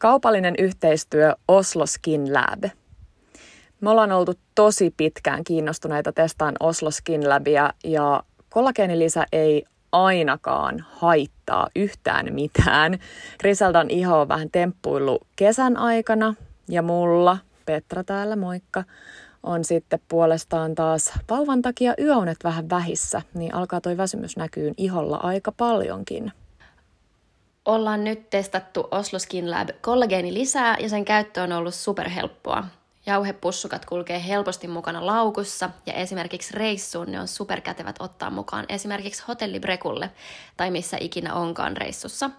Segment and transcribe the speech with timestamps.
[0.00, 2.64] Kaupallinen yhteistyö Oslo Skin Lab.
[3.80, 11.68] Me ollaan oltu tosi pitkään kiinnostuneita testaan Oslo Skin Labia ja kollageenilisä ei ainakaan haittaa
[11.76, 12.98] yhtään mitään.
[13.38, 16.34] Griseldan iho on vähän temppuillut kesän aikana
[16.68, 18.84] ja mulla, Petra täällä, moikka,
[19.42, 25.16] on sitten puolestaan taas vauvan takia yöunet vähän vähissä, niin alkaa toi väsymys näkyy iholla
[25.16, 26.32] aika paljonkin.
[27.64, 32.64] Ollaan nyt testattu Oslo Skin Lab kollageeni lisää ja sen käyttö on ollut superhelppoa.
[33.06, 40.10] Jauhepussukat kulkee helposti mukana laukussa ja esimerkiksi reissuun ne on superkätevät ottaa mukaan esimerkiksi hotellibrekulle
[40.56, 42.30] tai missä ikinä onkaan reissussa.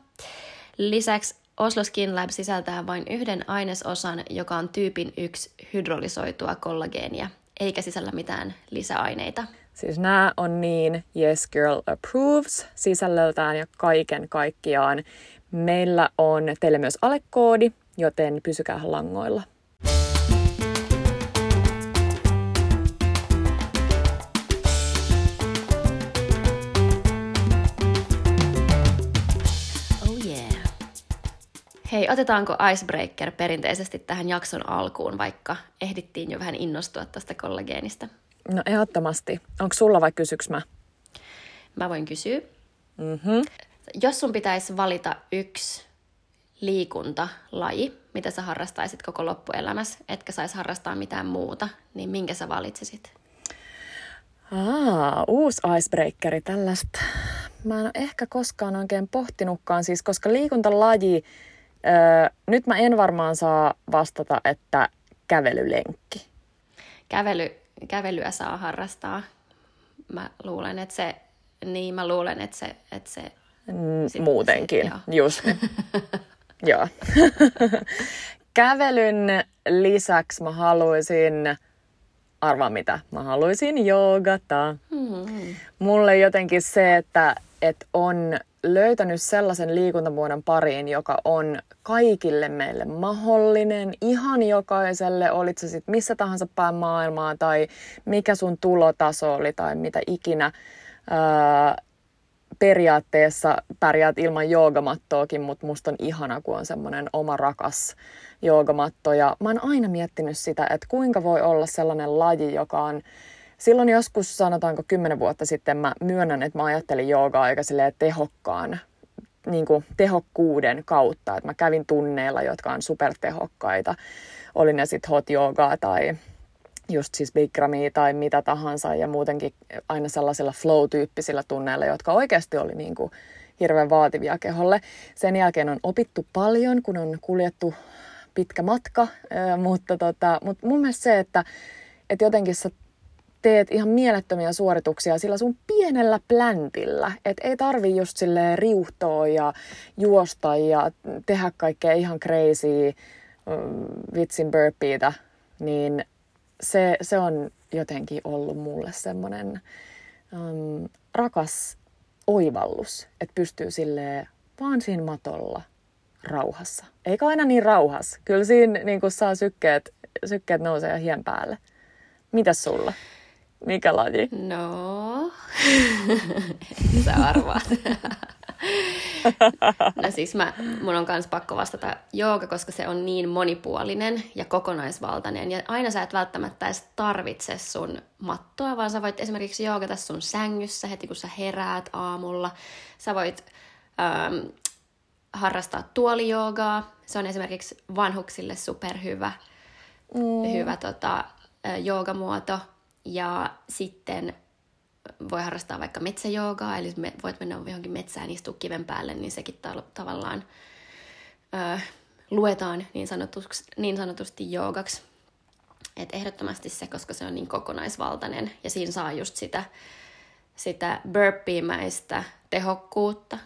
[0.78, 7.30] Lisäksi Oslo Skin Lab sisältää vain yhden ainesosan, joka on tyypin yksi hydrolysoitua kollageenia,
[7.60, 9.44] eikä sisällä mitään lisäaineita.
[9.82, 15.04] Siis nämä on niin Yes Girl Approves sisällöltään ja kaiken kaikkiaan.
[15.52, 19.44] Meillä on teille myös alekoodi, joten pysykää langoilla.
[31.92, 38.08] Hei, otetaanko icebreaker perinteisesti tähän jakson alkuun, vaikka ehdittiin jo vähän innostua tästä kollageenista?
[38.54, 39.42] No ehdottomasti.
[39.60, 40.62] Onko sulla vai kysyks mä?
[41.76, 42.42] Mä voin kysyä.
[42.98, 43.46] Mm-hmm.
[44.02, 45.86] Jos sun pitäisi valita yksi
[46.62, 53.14] liikuntalaji, mitä sä harrastaisit koko loppuelämässä, etkä saisi harrastaa mitään muuta, niin minkä sä valitsisit?
[54.52, 57.00] Aa, uusi icebreakeri, tällaista.
[57.64, 61.24] Mä en ole ehkä koskaan oikein pohtinutkaan, siis koska liikuntalaji
[61.86, 64.90] Öö, nyt mä en varmaan saa vastata, että
[65.28, 66.28] kävelylenkki.
[67.10, 69.24] Kävely, kävelyä saa harrastaa.
[70.14, 71.16] Mä luulen, että se,
[71.66, 73.32] niin mä luulen, että se, että se
[73.68, 75.24] mm, Muutenkin, se, joo.
[75.24, 75.42] just.
[76.72, 76.88] joo.
[78.54, 81.34] Kävelyn lisäksi mä haluaisin,
[82.42, 84.76] arvaa mitä, mä haluaisin joogata.
[84.90, 85.56] Mm-hmm.
[85.80, 93.94] Mulle jotenkin se, että, että on löytänyt sellaisen liikuntamuodon pariin, joka on kaikille meille mahdollinen,
[94.02, 97.68] ihan jokaiselle, olit se sitten missä tahansa päin maailmaa tai
[98.06, 100.52] mikä sun tulotaso oli tai mitä ikinä.
[101.10, 101.76] Ää,
[102.60, 107.96] periaatteessa pärjäät ilman joogamattoakin, mutta musta on ihana, kun on semmoinen oma rakas
[108.42, 109.14] joogamatto.
[109.14, 113.02] Ja mä oon aina miettinyt sitä, että kuinka voi olla sellainen laji, joka on
[113.62, 117.62] silloin joskus, sanotaanko kymmenen vuotta sitten, mä myönnän, että mä ajattelin joogaa aika
[118.00, 118.80] tehokkaan
[119.46, 121.38] niin kuin tehokkuuden kautta.
[121.38, 123.96] Että mä kävin tunneilla, jotka on supertehokkaita.
[124.56, 126.16] Oli ne sitten hot joogaa tai
[126.90, 129.54] just siis Bikramia tai mitä tahansa ja muutenkin
[129.90, 133.12] aina sellaisilla flow-tyyppisillä tunneilla, jotka oikeasti oli niin kuin
[133.60, 134.82] hirveän vaativia keholle.
[135.16, 137.74] Sen jälkeen on opittu paljon, kun on kuljettu
[138.34, 139.08] pitkä matka,
[139.58, 141.44] mutta, tota, mutta mun mielestä se, että,
[142.10, 142.70] että jotenkin sä
[143.42, 147.12] teet ihan mielettömiä suorituksia sillä sun pienellä pläntillä.
[147.26, 149.54] Et ei tarvi just sille riuhtoa ja
[149.98, 150.92] juosta ja
[151.26, 152.94] tehdä kaikkea ihan crazy
[153.46, 155.14] mm, vitsin burpeeitä,
[155.60, 156.06] niin
[156.62, 159.62] se, se on jotenkin ollut mulle semmoinen
[160.34, 161.78] um, rakas
[162.28, 164.28] oivallus, että pystyy sille
[164.60, 165.62] vaan siinä matolla
[166.24, 166.86] rauhassa.
[167.06, 168.20] Eikä aina niin rauhassa.
[168.26, 169.94] Kyllä siinä niin saa sykkeet,
[170.26, 171.58] sykkeet nousee hien päälle.
[172.32, 172.94] Mitäs sulla?
[173.66, 174.30] Mikä laji?
[174.32, 175.32] No,
[177.06, 177.70] sä arvaat.
[179.96, 184.46] no siis mä, mun on kans pakko vastata jooga, koska se on niin monipuolinen ja
[184.46, 185.52] kokonaisvaltainen.
[185.52, 190.22] Ja aina sä et välttämättä edes tarvitse sun mattoa, vaan sä voit esimerkiksi joogata sun
[190.22, 192.52] sängyssä heti kun sä heräät aamulla.
[192.98, 193.46] Sä voit
[194.00, 194.48] ähm,
[195.34, 196.92] harrastaa tuolijoogaa.
[197.06, 199.32] Se on esimerkiksi vanhuksille superhyvä
[200.16, 200.54] mm.
[200.54, 201.26] hyvä tota,
[201.84, 202.60] joogamuoto
[203.06, 204.34] ja sitten
[205.30, 206.94] voi harrastaa vaikka metsäjoogaa, eli
[207.24, 210.44] voit mennä johonkin metsään istua kiven päälle, niin sekin ta- tavallaan
[211.54, 211.80] ö,
[212.32, 215.02] luetaan niin, sanotusti, niin sanotusti joogaksi.
[215.98, 219.64] Et ehdottomasti se, koska se on niin kokonaisvaltainen ja siinä saa just sitä,
[220.56, 223.38] sitä burpee-mäistä tehokkuutta,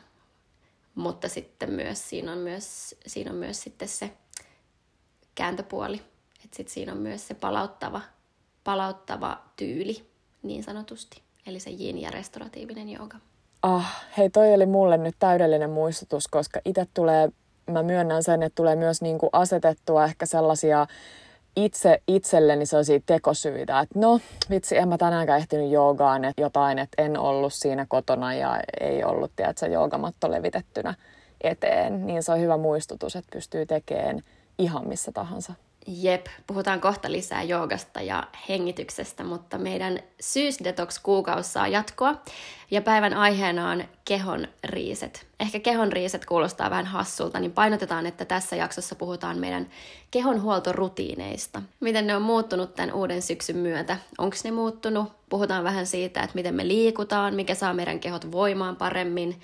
[0.95, 4.11] mutta sitten myös siinä on myös, siinä on myös sitten se
[5.35, 6.01] kääntöpuoli,
[6.43, 8.01] että sit siinä on myös se palauttava
[8.65, 10.05] palauttava tyyli
[10.43, 11.21] niin sanotusti.
[11.47, 13.17] Eli se yin ja restoratiivinen jooga.
[13.61, 17.29] Ah, hei toi oli mulle nyt täydellinen muistutus, koska itse tulee,
[17.71, 20.87] mä myönnän sen, että tulee myös niinku asetettua ehkä sellaisia
[21.55, 24.19] itse itselleni sellaisia tekosyitä, että no
[24.49, 29.03] vitsi, en mä tänäänkään ehtinyt joogaan, että jotain, että en ollut siinä kotona ja ei
[29.03, 30.93] ollut, tiedätkö, joogamatto levitettynä.
[31.41, 34.21] eteen, niin se on hyvä muistutus, että pystyy tekemään
[34.57, 35.53] ihan missä tahansa.
[35.87, 42.15] Jep, puhutaan kohta lisää joogasta ja hengityksestä, mutta meidän syysdetox-kuukausi saa jatkoa
[42.71, 45.27] ja päivän aiheena on kehon riiset.
[45.39, 49.67] Ehkä kehon riiset kuulostaa vähän hassulta, niin painotetaan, että tässä jaksossa puhutaan meidän
[50.11, 51.61] kehonhuoltorutiineista.
[51.79, 53.97] Miten ne on muuttunut tämän uuden syksyn myötä?
[54.17, 55.11] Onko ne muuttunut?
[55.29, 59.41] Puhutaan vähän siitä, että miten me liikutaan, mikä saa meidän kehot voimaan paremmin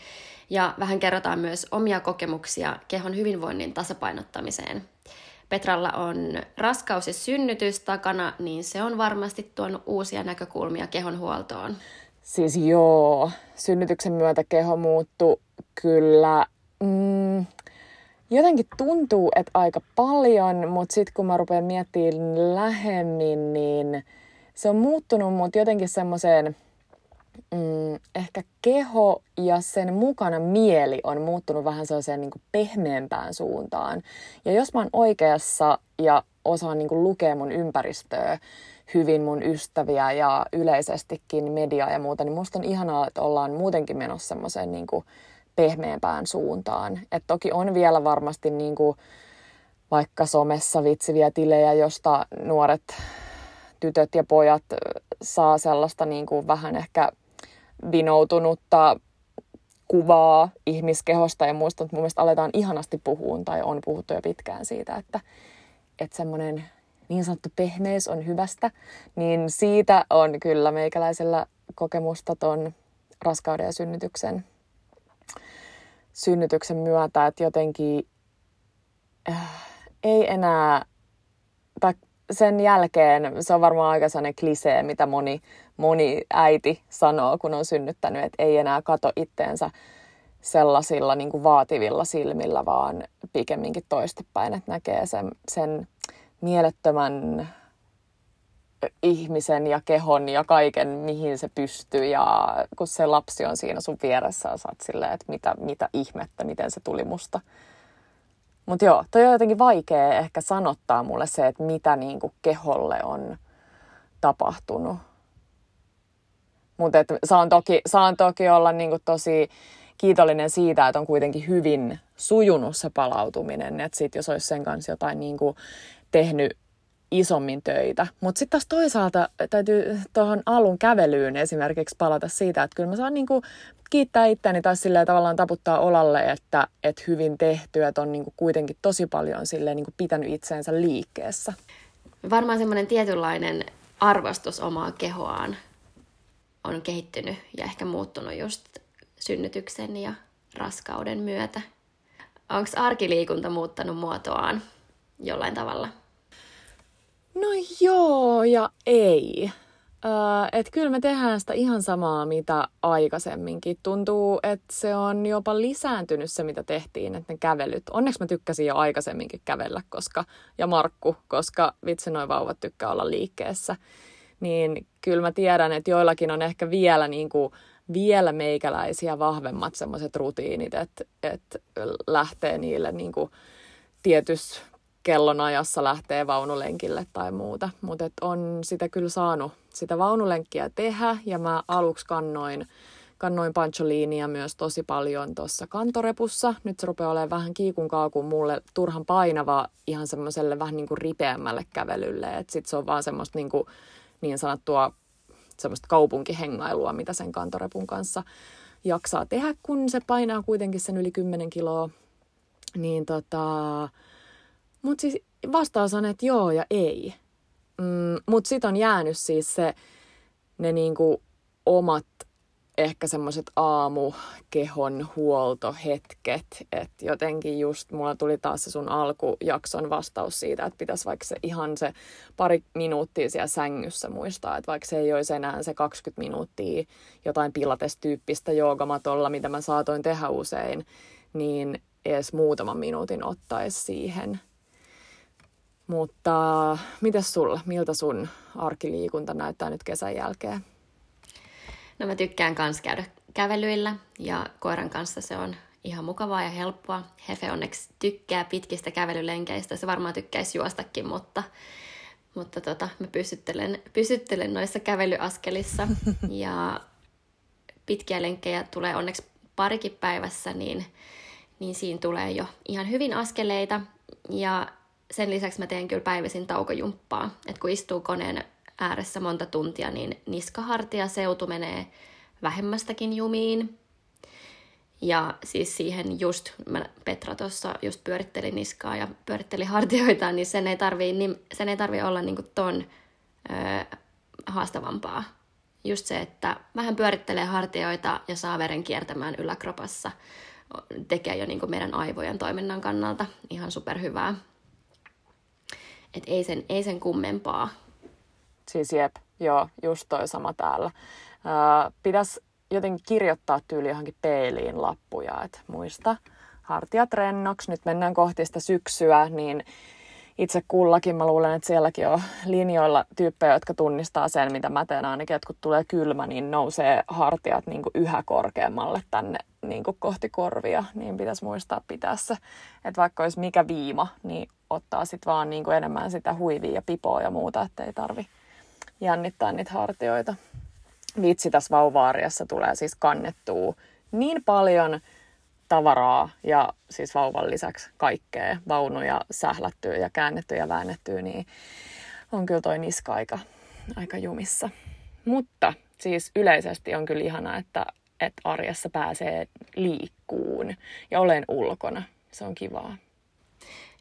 [0.50, 4.86] ja vähän kerrotaan myös omia kokemuksia kehon hyvinvoinnin tasapainottamiseen.
[5.52, 6.18] Petralla on
[6.58, 11.76] raskaus ja synnytys takana, niin se on varmasti tuonut uusia näkökulmia kehonhuoltoon.
[12.22, 15.40] Siis joo, synnytyksen myötä keho muuttuu
[15.82, 16.46] kyllä.
[16.84, 17.46] Mm,
[18.30, 24.04] jotenkin tuntuu, että aika paljon, mutta sitten kun mä rupean miettimään lähemmin, niin
[24.54, 26.56] se on muuttunut, mutta jotenkin semmoiseen
[27.52, 34.02] mm, ehkä keho ja sen mukana mieli on muuttunut vähän sellaiseen niin kuin pehmeämpään suuntaan.
[34.46, 38.40] Ja jos mä oon oikeassa ja osaan niin kuin lukea mun ympäristöä
[38.94, 43.98] hyvin, mun ystäviä ja yleisestikin mediaa ja muuta, niin musta on ihanaa, että ollaan muutenkin
[43.98, 45.06] menossa semmoiseen niin kuin
[45.56, 47.00] pehmeämpään suuntaan.
[47.12, 48.98] Et toki on vielä varmasti niin kuin
[49.92, 52.84] vaikka somessa vitsiviä tilejä, josta nuoret
[53.80, 54.64] tytöt ja pojat
[55.22, 57.12] saa sellaista niin kuin vähän ehkä
[57.92, 59.00] vinoutunutta
[59.88, 64.66] kuvaa ihmiskehosta ja muista, että mun mielestä aletaan ihanasti puhua tai on puhuttu jo pitkään
[64.66, 65.20] siitä, että,
[66.00, 66.64] että semmoinen
[67.10, 68.72] niin sanottu pehmeys on hyvästä,
[69.16, 71.46] niin siitä on kyllä meikäläisellä
[71.76, 72.74] kokemusta ton
[73.26, 74.46] raskauden ja synnytyksen,
[76.14, 78.08] synnytyksen myötä, että jotenkin
[79.30, 79.50] äh,
[80.04, 80.86] ei enää,
[81.80, 81.94] tai
[82.32, 85.42] sen jälkeen, se on varmaan aika sellainen klisee, mitä moni,
[85.82, 89.70] moni äiti sanoo, kun on synnyttänyt, että ei enää kato itteensä
[90.42, 95.88] sellaisilla niin kuin vaativilla silmillä, vaan pikemminkin toistepäin, että näkee sen, sen
[96.42, 97.48] mielettömän
[99.04, 102.06] ihmisen ja kehon ja kaiken, mihin se pystyy.
[102.06, 106.44] Ja kun se lapsi on siinä sun vieressä, ja saat silleen, että mitä, mitä ihmettä,
[106.44, 107.40] miten se tuli musta
[108.66, 113.38] mutta joo, toi on jotenkin vaikea ehkä sanottaa mulle se, että mitä niinku keholle on
[114.22, 114.98] tapahtunut.
[116.82, 119.50] Mutta saan toki, saan toki olla niinku tosi
[119.98, 123.82] kiitollinen siitä, että on kuitenkin hyvin sujunut se palautuminen.
[123.82, 125.56] Että sit jos olisi sen kanssa jotain niinku
[126.12, 126.58] tehnyt
[127.12, 128.08] isommin töitä.
[128.22, 133.14] Mutta sitten taas toisaalta täytyy tuohon alun kävelyyn esimerkiksi palata siitä, että kyllä mä saan
[133.14, 133.42] niinku
[133.90, 138.76] kiittää itseäni taas silleen tavallaan taputtaa olalle, että, että hyvin tehty, että on niinku kuitenkin
[138.82, 141.54] tosi paljon silleen niinku pitänyt itseensä liikkeessä.
[142.30, 143.66] Varmaan semmoinen tietynlainen
[144.00, 145.56] arvostus omaa kehoaan
[146.64, 148.66] on kehittynyt ja ehkä muuttunut just
[149.20, 150.14] synnytyksen ja
[150.58, 151.62] raskauden myötä.
[152.50, 154.62] Onko arkiliikunta muuttanut muotoaan
[155.20, 155.88] jollain tavalla?
[157.36, 157.48] No
[157.82, 159.52] joo ja ei.
[160.52, 163.78] Että kyllä me tehdään sitä ihan samaa, mitä aikaisemminkin.
[163.84, 167.84] Tuntuu, että se on jopa lisääntynyt se, mitä tehtiin, että ne kävelyt.
[167.92, 170.26] Onneksi mä tykkäsin jo aikaisemminkin kävellä, koska,
[170.58, 173.76] ja Markku, koska vitsi noin vauvat tykkää olla liikkeessä.
[174.42, 177.54] Niin kyllä mä tiedän, että joillakin on ehkä vielä, niin kuin,
[177.94, 181.60] vielä meikäläisiä vahvemmat semmoiset rutiinit, että, että
[182.08, 183.32] lähtee niille niin kuin,
[184.04, 184.62] tietyssä
[185.04, 187.70] kellonajassa lähtee vaunulenkille tai muuta.
[187.82, 192.68] Mutta on sitä kyllä saanut sitä vaunulenkkiä tehdä ja mä aluksi kannoin,
[193.18, 196.54] kannoin pancholiinia myös tosi paljon tuossa kantorepussa.
[196.64, 200.98] Nyt se rupeaa olemaan vähän kiikun kaakun mulle turhan painava ihan semmoiselle vähän niin kuin
[200.98, 202.38] ripeämmälle kävelylle.
[202.38, 203.64] Että sit se on vaan semmoista niin, kuin,
[204.22, 204.92] niin sanottua
[205.58, 208.24] semmoista kaupunkihengailua, mitä sen kantorepun kanssa
[208.84, 211.90] jaksaa tehdä, kun se painaa kuitenkin sen yli 10 kiloa.
[212.78, 213.90] Niin tota,
[214.82, 215.18] mutta siis
[215.52, 217.14] vastaus on, että joo ja ei.
[217.78, 219.74] Mm, Mutta sitten on jäänyt siis se,
[220.58, 221.22] ne niinku
[221.66, 222.06] omat
[222.84, 230.66] ehkä semmoiset aamukehon huoltohetket, että jotenkin just mulla tuli taas se sun alkujakson vastaus siitä,
[230.66, 231.94] että pitäisi vaikka se ihan se
[232.38, 236.84] pari minuuttia siellä sängyssä muistaa, että vaikka se ei olisi enää se 20 minuuttia
[237.26, 240.86] jotain pilates-tyyppistä joogamatolla, mitä mä saatoin tehdä usein,
[241.34, 244.40] niin edes muutaman minuutin ottaisi siihen–
[245.92, 247.60] mutta mitäs sulla?
[247.66, 250.66] Miltä sun arkiliikunta näyttää nyt kesän jälkeen?
[252.02, 253.04] No mä tykkään kans käydä
[253.34, 257.04] kävelyillä ja koiran kanssa se on ihan mukavaa ja helppoa.
[257.30, 259.76] Hefe onneksi tykkää pitkistä kävelylenkeistä.
[259.76, 261.44] Se varmaan tykkäisi juostakin, mutta,
[262.36, 265.88] mutta tota, mä pysyttelen, pysyttelen noissa kävelyaskelissa.
[266.30, 266.82] Ja
[267.86, 269.24] pitkiä lenkkejä tulee onneksi
[269.56, 270.86] parikin päivässä, niin,
[271.60, 273.82] niin siinä tulee jo ihan hyvin askeleita.
[274.30, 274.68] Ja
[275.12, 277.30] sen lisäksi mä teen kyllä päivisin taukojumppaa.
[277.48, 278.44] että kun istuu koneen
[278.82, 281.88] ääressä monta tuntia, niin niskahartia seutu menee
[282.42, 283.78] vähemmästäkin jumiin.
[285.02, 290.68] Ja siis siihen just, mä Petra tuossa just pyöritteli niskaa ja pyöritteli hartioita, niin sen
[290.68, 292.84] ei tarvii, niin sen ei tarvii olla niinku ton
[293.50, 293.98] ö,
[294.46, 295.24] haastavampaa.
[295.84, 300.12] Just se, että vähän pyörittelee hartioita ja saa veren kiertämään yläkropassa,
[301.08, 304.36] tekee jo niinku meidän aivojen toiminnan kannalta ihan superhyvää.
[306.14, 307.70] Et ei sen, ei sen kummempaa.
[308.72, 310.92] Siis jep, joo, just toi sama täällä.
[312.04, 312.40] Pitäisi
[312.72, 316.16] jotenkin kirjoittaa tyyli johonkin peiliin lappuja, että muista.
[316.62, 319.64] Hartiat rennoksi, nyt mennään kohti sitä syksyä, niin
[320.38, 325.06] itse kullakin mä luulen, että sielläkin on linjoilla tyyppejä, jotka tunnistaa sen, mitä mä teen.
[325.06, 329.98] Ainakin, että kun tulee kylmä, niin nousee hartiat niin kuin yhä korkeammalle tänne niin kuin
[330.00, 332.36] kohti korvia, niin pitäisi muistaa pitää se,
[332.86, 336.82] että vaikka olisi mikä viima, niin ottaa sitten vaan niin kuin enemmän sitä huivia ja
[336.86, 338.28] pipoa ja muuta, ettei tarvi
[339.02, 340.36] jännittää niitä hartioita
[341.22, 343.76] vitsi tässä vauvaariassa tulee siis kannettua
[344.12, 345.00] niin paljon
[345.70, 351.46] tavaraa ja siis vauvan lisäksi kaikkea, vaunuja sählättyä ja käännettyä ja väännettyä, niin
[352.32, 353.40] on kyllä toi niska aika,
[353.96, 354.70] aika jumissa.
[355.26, 357.86] Mutta siis yleisesti on kyllä ihana, että,
[358.20, 360.74] että arjessa pääsee liikkuun
[361.12, 362.04] ja olen ulkona.
[362.32, 362.98] Se on kivaa.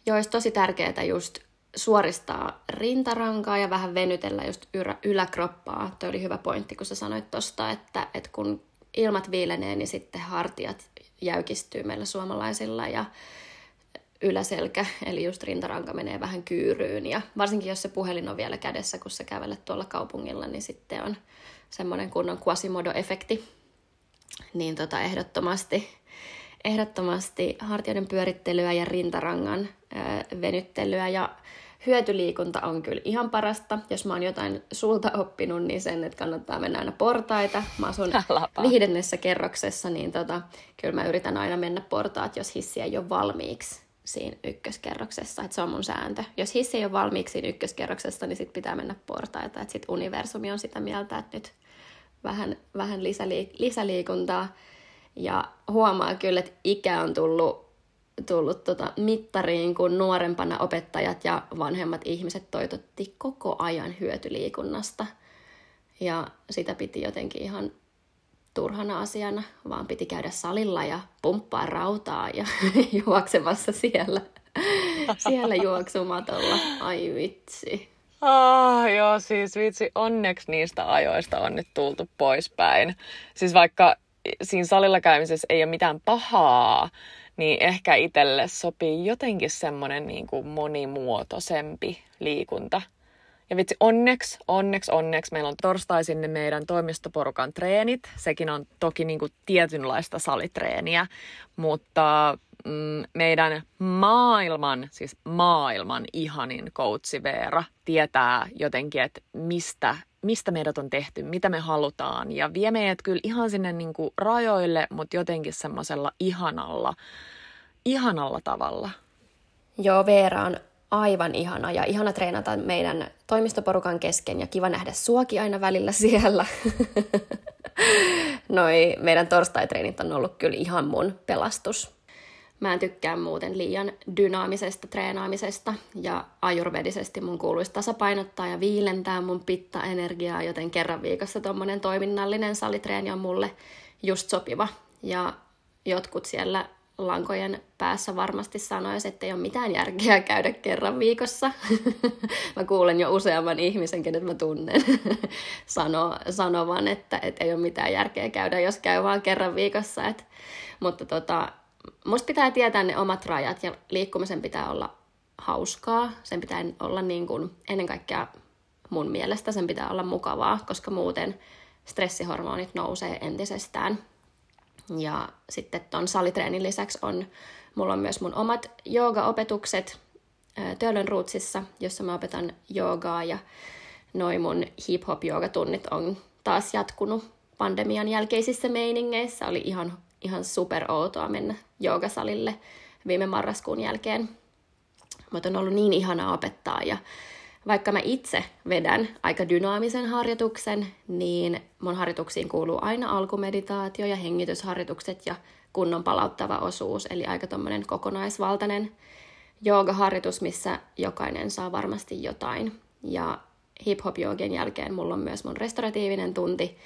[0.07, 1.38] Joo, olisi tosi tärkeää just
[1.76, 5.96] suoristaa rintarankaa ja vähän venytellä just ylä, yläkroppaa.
[5.98, 8.62] Tuo oli hyvä pointti, kun sä sanoit tuosta, että, että kun
[8.96, 13.04] ilmat viilenee, niin sitten hartiat jäykistyy meillä suomalaisilla ja
[14.22, 17.06] yläselkä, eli just rintaranka menee vähän kyyryyn.
[17.06, 21.04] Ja varsinkin jos se puhelin on vielä kädessä, kun sä kävelet tuolla kaupungilla, niin sitten
[21.04, 21.16] on
[21.70, 23.44] semmoinen kunnon Quasimodo-efekti.
[24.54, 25.88] Niin tota, ehdottomasti,
[26.64, 31.28] ehdottomasti hartioiden pyörittelyä ja rintarangan ö, venyttelyä ja
[31.87, 33.78] hyötyliikunta on kyllä ihan parasta.
[33.90, 37.62] Jos mä oon jotain sulta oppinut, niin sen, että kannattaa mennä aina portaita.
[37.78, 38.12] Mä asun
[38.70, 40.40] viidennessä kerroksessa, niin tota,
[40.80, 45.42] kyllä mä yritän aina mennä portaat, jos hissi ei ole valmiiksi siinä ykköskerroksessa.
[45.42, 46.25] Että se on mun sääntö.
[46.37, 49.60] Jos hissi ei ole valmiiksi siinä ykköskerroksessa, niin sit pitää mennä portaita.
[49.60, 51.52] Että sit universumi on sitä mieltä, että nyt
[52.25, 54.54] vähän, vähän lisäliik- lisäliikuntaa.
[55.16, 57.69] Ja huomaa kyllä, että ikä on tullut
[58.26, 65.07] tullut tota mittariin, kun nuorempana opettajat ja vanhemmat ihmiset toitotti koko ajan hyötyliikunnasta.
[66.00, 67.73] Ja sitä piti jotenkin ihan
[68.55, 72.47] turhana asiana, vaan piti käydä salilla ja pumppaa rautaa ja
[73.07, 74.21] juoksemassa siellä,
[75.19, 76.57] siellä juoksumatolla.
[76.81, 77.90] Ai vitsi.
[78.21, 82.97] Ah, joo, siis vitsi, onneksi niistä ajoista on nyt tultu poispäin.
[83.35, 83.97] Siis vaikka
[84.43, 86.90] siinä salilla käymisessä ei ole mitään pahaa,
[87.40, 92.82] niin ehkä itselle sopii jotenkin semmoinen niin kuin monimuotoisempi liikunta.
[93.50, 98.00] Ja vitsi, onneksi, onneksi, onneksi meillä on torstaisin ne meidän toimistoporukan treenit.
[98.16, 101.06] Sekin on toki niin kuin tietynlaista salitreeniä,
[101.56, 110.78] mutta mm, meidän maailman, siis maailman ihanin coachi Veera tietää jotenkin, että mistä, mistä meidät
[110.78, 112.32] on tehty, mitä me halutaan.
[112.32, 116.94] Ja vie meidät kyllä ihan sinne niin kuin rajoille, mutta jotenkin semmoisella ihanalla,
[117.84, 118.90] ihanalla tavalla.
[119.78, 120.56] Joo, Veera on
[120.90, 126.46] aivan ihana ja ihana treenata meidän toimistoporukan kesken ja kiva nähdä suoki aina välillä siellä.
[128.48, 132.00] Noi meidän torstai-treenit on ollut kyllä ihan mun pelastus.
[132.61, 139.45] Mä en tykkää muuten liian dynaamisesta treenaamisesta ja ajurvedisesti mun kuuluisi tasapainottaa ja viilentää mun
[139.45, 143.50] pitta-energiaa, joten kerran viikossa tommonen toiminnallinen salitreeni on mulle
[144.02, 144.69] just sopiva.
[145.02, 145.33] Ja
[145.85, 151.50] jotkut siellä lankojen päässä varmasti sanoisi, että ei ole mitään järkeä käydä kerran viikossa.
[152.57, 154.83] mä kuulen jo useamman ihmisen, kenet mä tunnen,
[155.67, 160.07] sano, sanovan, että, että ei ole mitään järkeä käydä, jos käy vaan kerran viikossa.
[160.07, 160.25] Et,
[160.81, 161.52] mutta tota,
[162.04, 164.94] musta pitää tietää ne omat rajat ja liikkumisen pitää olla
[165.38, 166.12] hauskaa.
[166.22, 168.26] Sen pitää olla niin kuin, ennen kaikkea
[168.90, 171.38] mun mielestä sen pitää olla mukavaa, koska muuten
[171.84, 173.99] stressihormonit nousee entisestään.
[174.99, 177.26] Ja sitten ton salitreenin lisäksi on,
[177.75, 180.00] mulla on myös mun omat joogaopetukset
[180.78, 183.38] Töölön Rootsissa, jossa mä opetan joogaa ja
[184.14, 189.46] noin mun hip-hop joogatunnit on taas jatkunut pandemian jälkeisissä meiningeissä.
[189.46, 192.54] Oli ihan, ihan super outoa mennä joogasalille
[193.06, 194.28] viime marraskuun jälkeen.
[195.32, 196.96] Mutta on ollut niin ihanaa opettaa ja
[197.66, 205.26] vaikka mä itse vedän aika dynaamisen harjoituksen, niin mun harjoituksiin kuuluu aina alkumeditaatio ja hengitysharjoitukset
[205.26, 205.34] ja
[205.72, 208.92] kunnon palauttava osuus, eli aika tommonen kokonaisvaltainen
[209.62, 212.80] joogaharjoitus, missä jokainen saa varmasti jotain.
[213.02, 213.38] Ja
[213.86, 216.78] hip-hop-joogien jälkeen mulla on myös mun restauratiivinen tunti,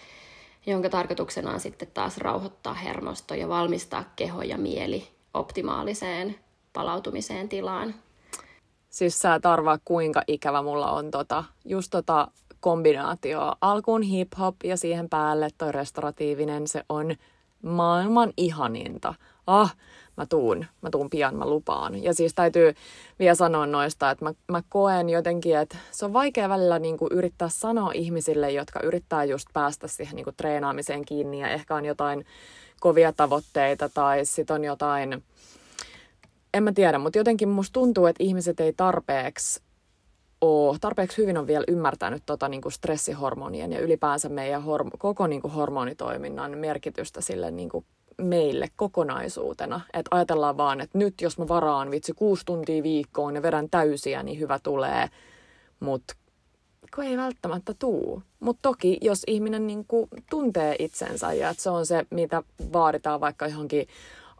[0.66, 6.36] jonka tarkoituksena on sitten taas rauhoittaa hermosto ja valmistaa keho ja mieli optimaaliseen
[6.72, 7.94] palautumiseen tilaan.
[8.90, 12.28] Siis sä et arvaa, kuinka ikävä mulla on tota, just tota
[12.60, 13.52] kombinaatio.
[13.60, 17.14] Alkuun hip-hop ja siihen päälle toi restauratiivinen, se on
[17.62, 19.14] maailman ihaninta.
[19.46, 19.76] Ah,
[20.16, 22.02] mä tuun, mä tuun pian, mä lupaan.
[22.02, 22.74] Ja siis täytyy
[23.18, 27.12] vielä sanoa noista, että mä, mä koen jotenkin, että se on vaikea välillä niin kuin
[27.12, 31.84] yrittää sanoa ihmisille, jotka yrittää just päästä siihen niin kuin treenaamiseen kiinni ja ehkä on
[31.84, 32.26] jotain
[32.80, 35.24] kovia tavoitteita tai sit on jotain,
[36.54, 39.60] en mä tiedä, mutta jotenkin musta tuntuu, että ihmiset ei tarpeeksi
[40.40, 45.26] ole, tarpeeksi hyvin on vielä ymmärtänyt tota, niin kuin stressihormonien ja ylipäänsä meidän horm- koko
[45.26, 47.84] niin kuin hormonitoiminnan merkitystä sille niin kuin
[48.18, 49.80] meille kokonaisuutena.
[49.92, 54.22] Että ajatellaan vaan, että nyt jos mä varaan vitsi kuusi tuntia viikkoon ja vedän täysiä,
[54.22, 55.08] niin hyvä tulee.
[55.80, 56.14] Mutta
[56.94, 58.22] kun ei välttämättä tuu.
[58.40, 62.42] Mutta toki, jos ihminen niin kuin tuntee itsensä ja että se on se, mitä
[62.72, 63.86] vaaditaan vaikka johonkin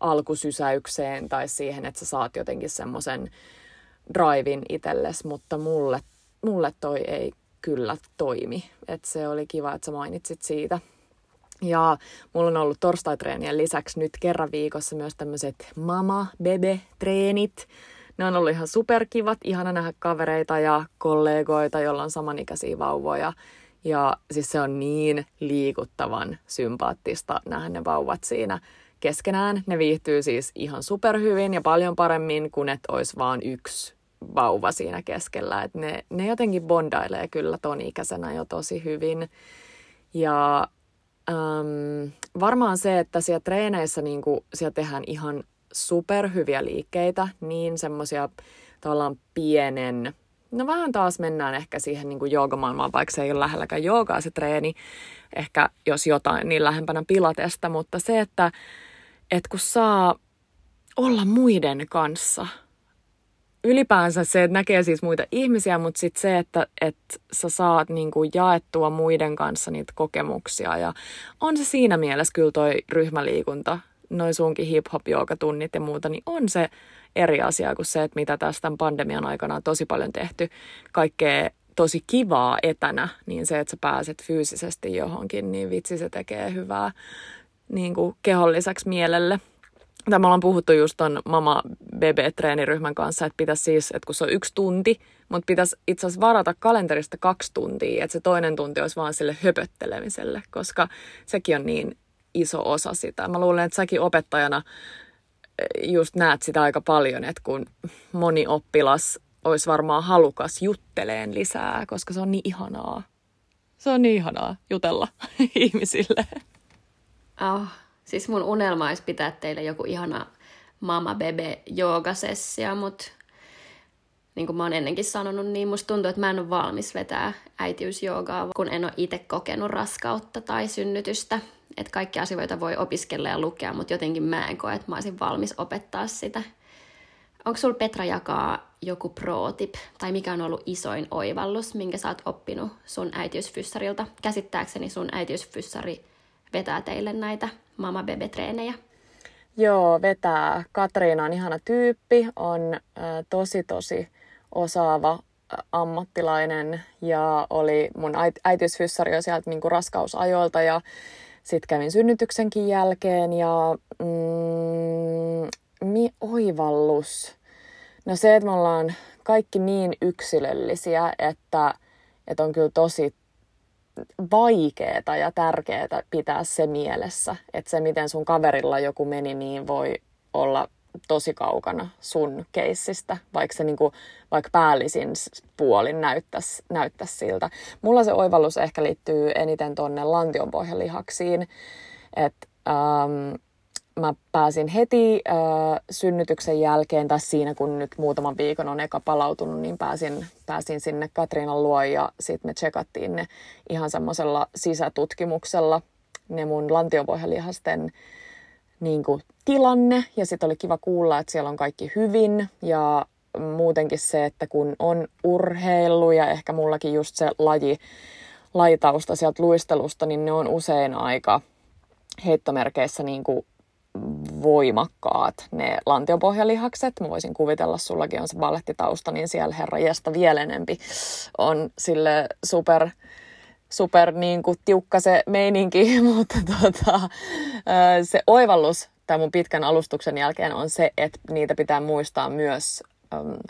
[0.01, 3.31] alkusysäykseen tai siihen, että sä saat jotenkin semmoisen
[4.15, 6.01] drivin itselles, mutta mulle,
[6.47, 8.65] mulle toi ei kyllä toimi.
[8.89, 10.79] Et se oli kiva, että sä mainitsit siitä.
[11.63, 11.97] Ja
[12.33, 17.69] mulla on ollut torstaitreenien lisäksi nyt kerran viikossa myös tämmöiset mama-bebe-treenit.
[18.19, 23.33] Ne on ollut ihan superkivat, ihana nähdä kavereita ja kollegoita, joilla on samanikäisiä vauvoja.
[23.85, 28.61] Ja siis se on niin liikuttavan sympaattista nähdä ne vauvat siinä
[29.01, 29.63] keskenään.
[29.67, 33.95] Ne viihtyy siis ihan superhyvin ja paljon paremmin kuin että olisi vaan yksi
[34.35, 35.63] vauva siinä keskellä.
[35.63, 39.31] Et ne, ne jotenkin bondailee kyllä ton ikäisenä jo tosi hyvin.
[40.15, 40.69] Ja
[41.31, 48.29] äm, varmaan se, että siellä treeneissä niin kuin, siellä tehdään ihan superhyviä liikkeitä, niin semmoisia
[48.81, 50.15] tavallaan pienen,
[50.51, 54.31] no vähän taas mennään ehkä siihen niin joogamaailmaan, vaikka se ei ole lähelläkään joogaa se
[54.31, 54.75] treeni,
[55.37, 58.53] ehkä jos jotain, niin lähempänä pilatesta, mutta se, että,
[59.31, 60.15] että kun saa
[60.97, 62.47] olla muiden kanssa–
[63.65, 68.11] ylipäänsä se, että näkee siis muita ihmisiä, mutta sitten se, että, että sä saat niin
[68.11, 70.79] kuin jaettua muiden kanssa niitä kokemuksia.
[70.79, 70.93] Ja
[71.41, 73.79] on se siinä mielessä kyllä toi ryhmäliikunta,
[74.11, 75.03] noin sunkin hip-hop
[75.39, 76.71] tunnit ja muuta, niin on se
[77.17, 80.49] eri asia kuin se, että mitä tästä pandemian aikana on tosi paljon tehty.
[80.93, 86.55] Kaikkea tosi kivaa etänä, niin se, että sä pääset fyysisesti johonkin, niin vitsi se tekee
[86.55, 86.91] hyvää
[87.69, 89.41] niin kuin keholliseksi mielelle.
[90.11, 91.63] Tämä ollaan puhuttu just ton mama
[91.99, 96.07] bebe treeniryhmän kanssa, että pitäisi siis, että kun se on yksi tunti, mutta pitäisi itse
[96.07, 100.89] asiassa varata kalenterista kaksi tuntia, että se toinen tunti olisi vaan sille höpöttelemiselle, koska
[101.27, 101.97] sekin on niin
[102.35, 103.29] iso osa sitä.
[103.29, 104.63] Mä luulen, että säkin opettajana
[105.59, 107.67] eh, just näet sitä aika paljon, että kun
[108.13, 113.03] moni oppilas olisi varmaan halukas jutteleen lisää, koska se on niin ihanaa.
[113.79, 115.09] Se on niin ihanaa jutella
[115.55, 116.27] ihmisille.
[117.41, 117.67] Oh,
[118.05, 120.27] Siis mun unelma olisi pitää teille joku ihana
[120.81, 123.05] mama bebe joogasessio, mutta
[124.35, 127.33] niin kuin mä oon ennenkin sanonut, niin musta tuntuu, että mä en ole valmis vetää
[127.59, 131.41] äitiysjoogaa, kun en ole itse kokenut raskautta tai synnytystä.
[131.77, 135.21] Että kaikki asioita voi opiskella ja lukea, mutta jotenkin mä en koe, että mä olisin
[135.21, 136.43] valmis opettaa sitä.
[137.45, 142.23] Onko sulla Petra jakaa joku pro-tip, tai mikä on ollut isoin oivallus, minkä sä oot
[142.25, 144.07] oppinut sun äitiysfyssarilta?
[144.23, 146.05] Käsittääkseni sun äitiysfyssari
[146.53, 148.75] vetää teille näitä mama bebe treenejä?
[149.57, 150.65] Joo, vetää.
[150.73, 152.81] Katriina on ihana tyyppi, on äh,
[153.31, 154.09] tosi tosi
[154.55, 155.19] osaava
[155.73, 158.13] ammattilainen ja oli mun
[158.45, 160.81] äitiysfyssari jo sieltä niin raskausajoilta ja
[161.43, 165.49] sitten kävin synnytyksenkin jälkeen ja mm,
[165.89, 167.35] mi, oivallus.
[168.05, 171.75] No se, että me ollaan kaikki niin yksilöllisiä, että,
[172.27, 173.15] että on kyllä tosi
[174.31, 179.95] vaikeeta ja tärkeää pitää se mielessä, että se miten sun kaverilla joku meni, niin voi
[180.35, 180.69] olla
[181.09, 183.93] tosi kaukana sun keissistä, vaikka se niinku,
[184.31, 185.09] vaikka päällisin
[185.57, 187.51] puolin näyttäisi, näyttäisi siltä.
[187.83, 191.49] Mulla se oivallus ehkä liittyy eniten tonne lantionpohjalihaksiin,
[192.17, 193.35] että ähm,
[194.01, 195.37] mä pääsin heti äh,
[195.91, 201.11] synnytyksen jälkeen, tai siinä kun nyt muutaman viikon on eka palautunut, niin pääsin, pääsin sinne
[201.13, 203.27] Katriinan luo ja sitten me tsekattiin ne
[203.69, 205.83] ihan semmoisella sisätutkimuksella,
[206.29, 207.93] ne mun lantiopohjalihasten
[208.81, 210.05] niin kuin, tilanne.
[210.17, 213.07] Ja sitten oli kiva kuulla, että siellä on kaikki hyvin ja
[213.39, 217.79] muutenkin se, että kun on urheilu ja ehkä mullakin just se laji,
[218.55, 221.41] lajitausta sieltä luistelusta, niin ne on usein aika
[222.25, 223.47] heittomerkeissä niin kuin
[224.43, 226.93] voimakkaat ne lantiopohjalihakset.
[227.01, 230.79] Mä voisin kuvitella, sullakin on se ballettitausta, niin siellä herra jästä vielä enempi
[231.39, 232.89] on sille super,
[233.71, 237.01] super niin kuin tiukka se meininki, mutta tota,
[238.03, 242.83] se oivallus tämän mun pitkän alustuksen jälkeen on se, että niitä pitää muistaa myös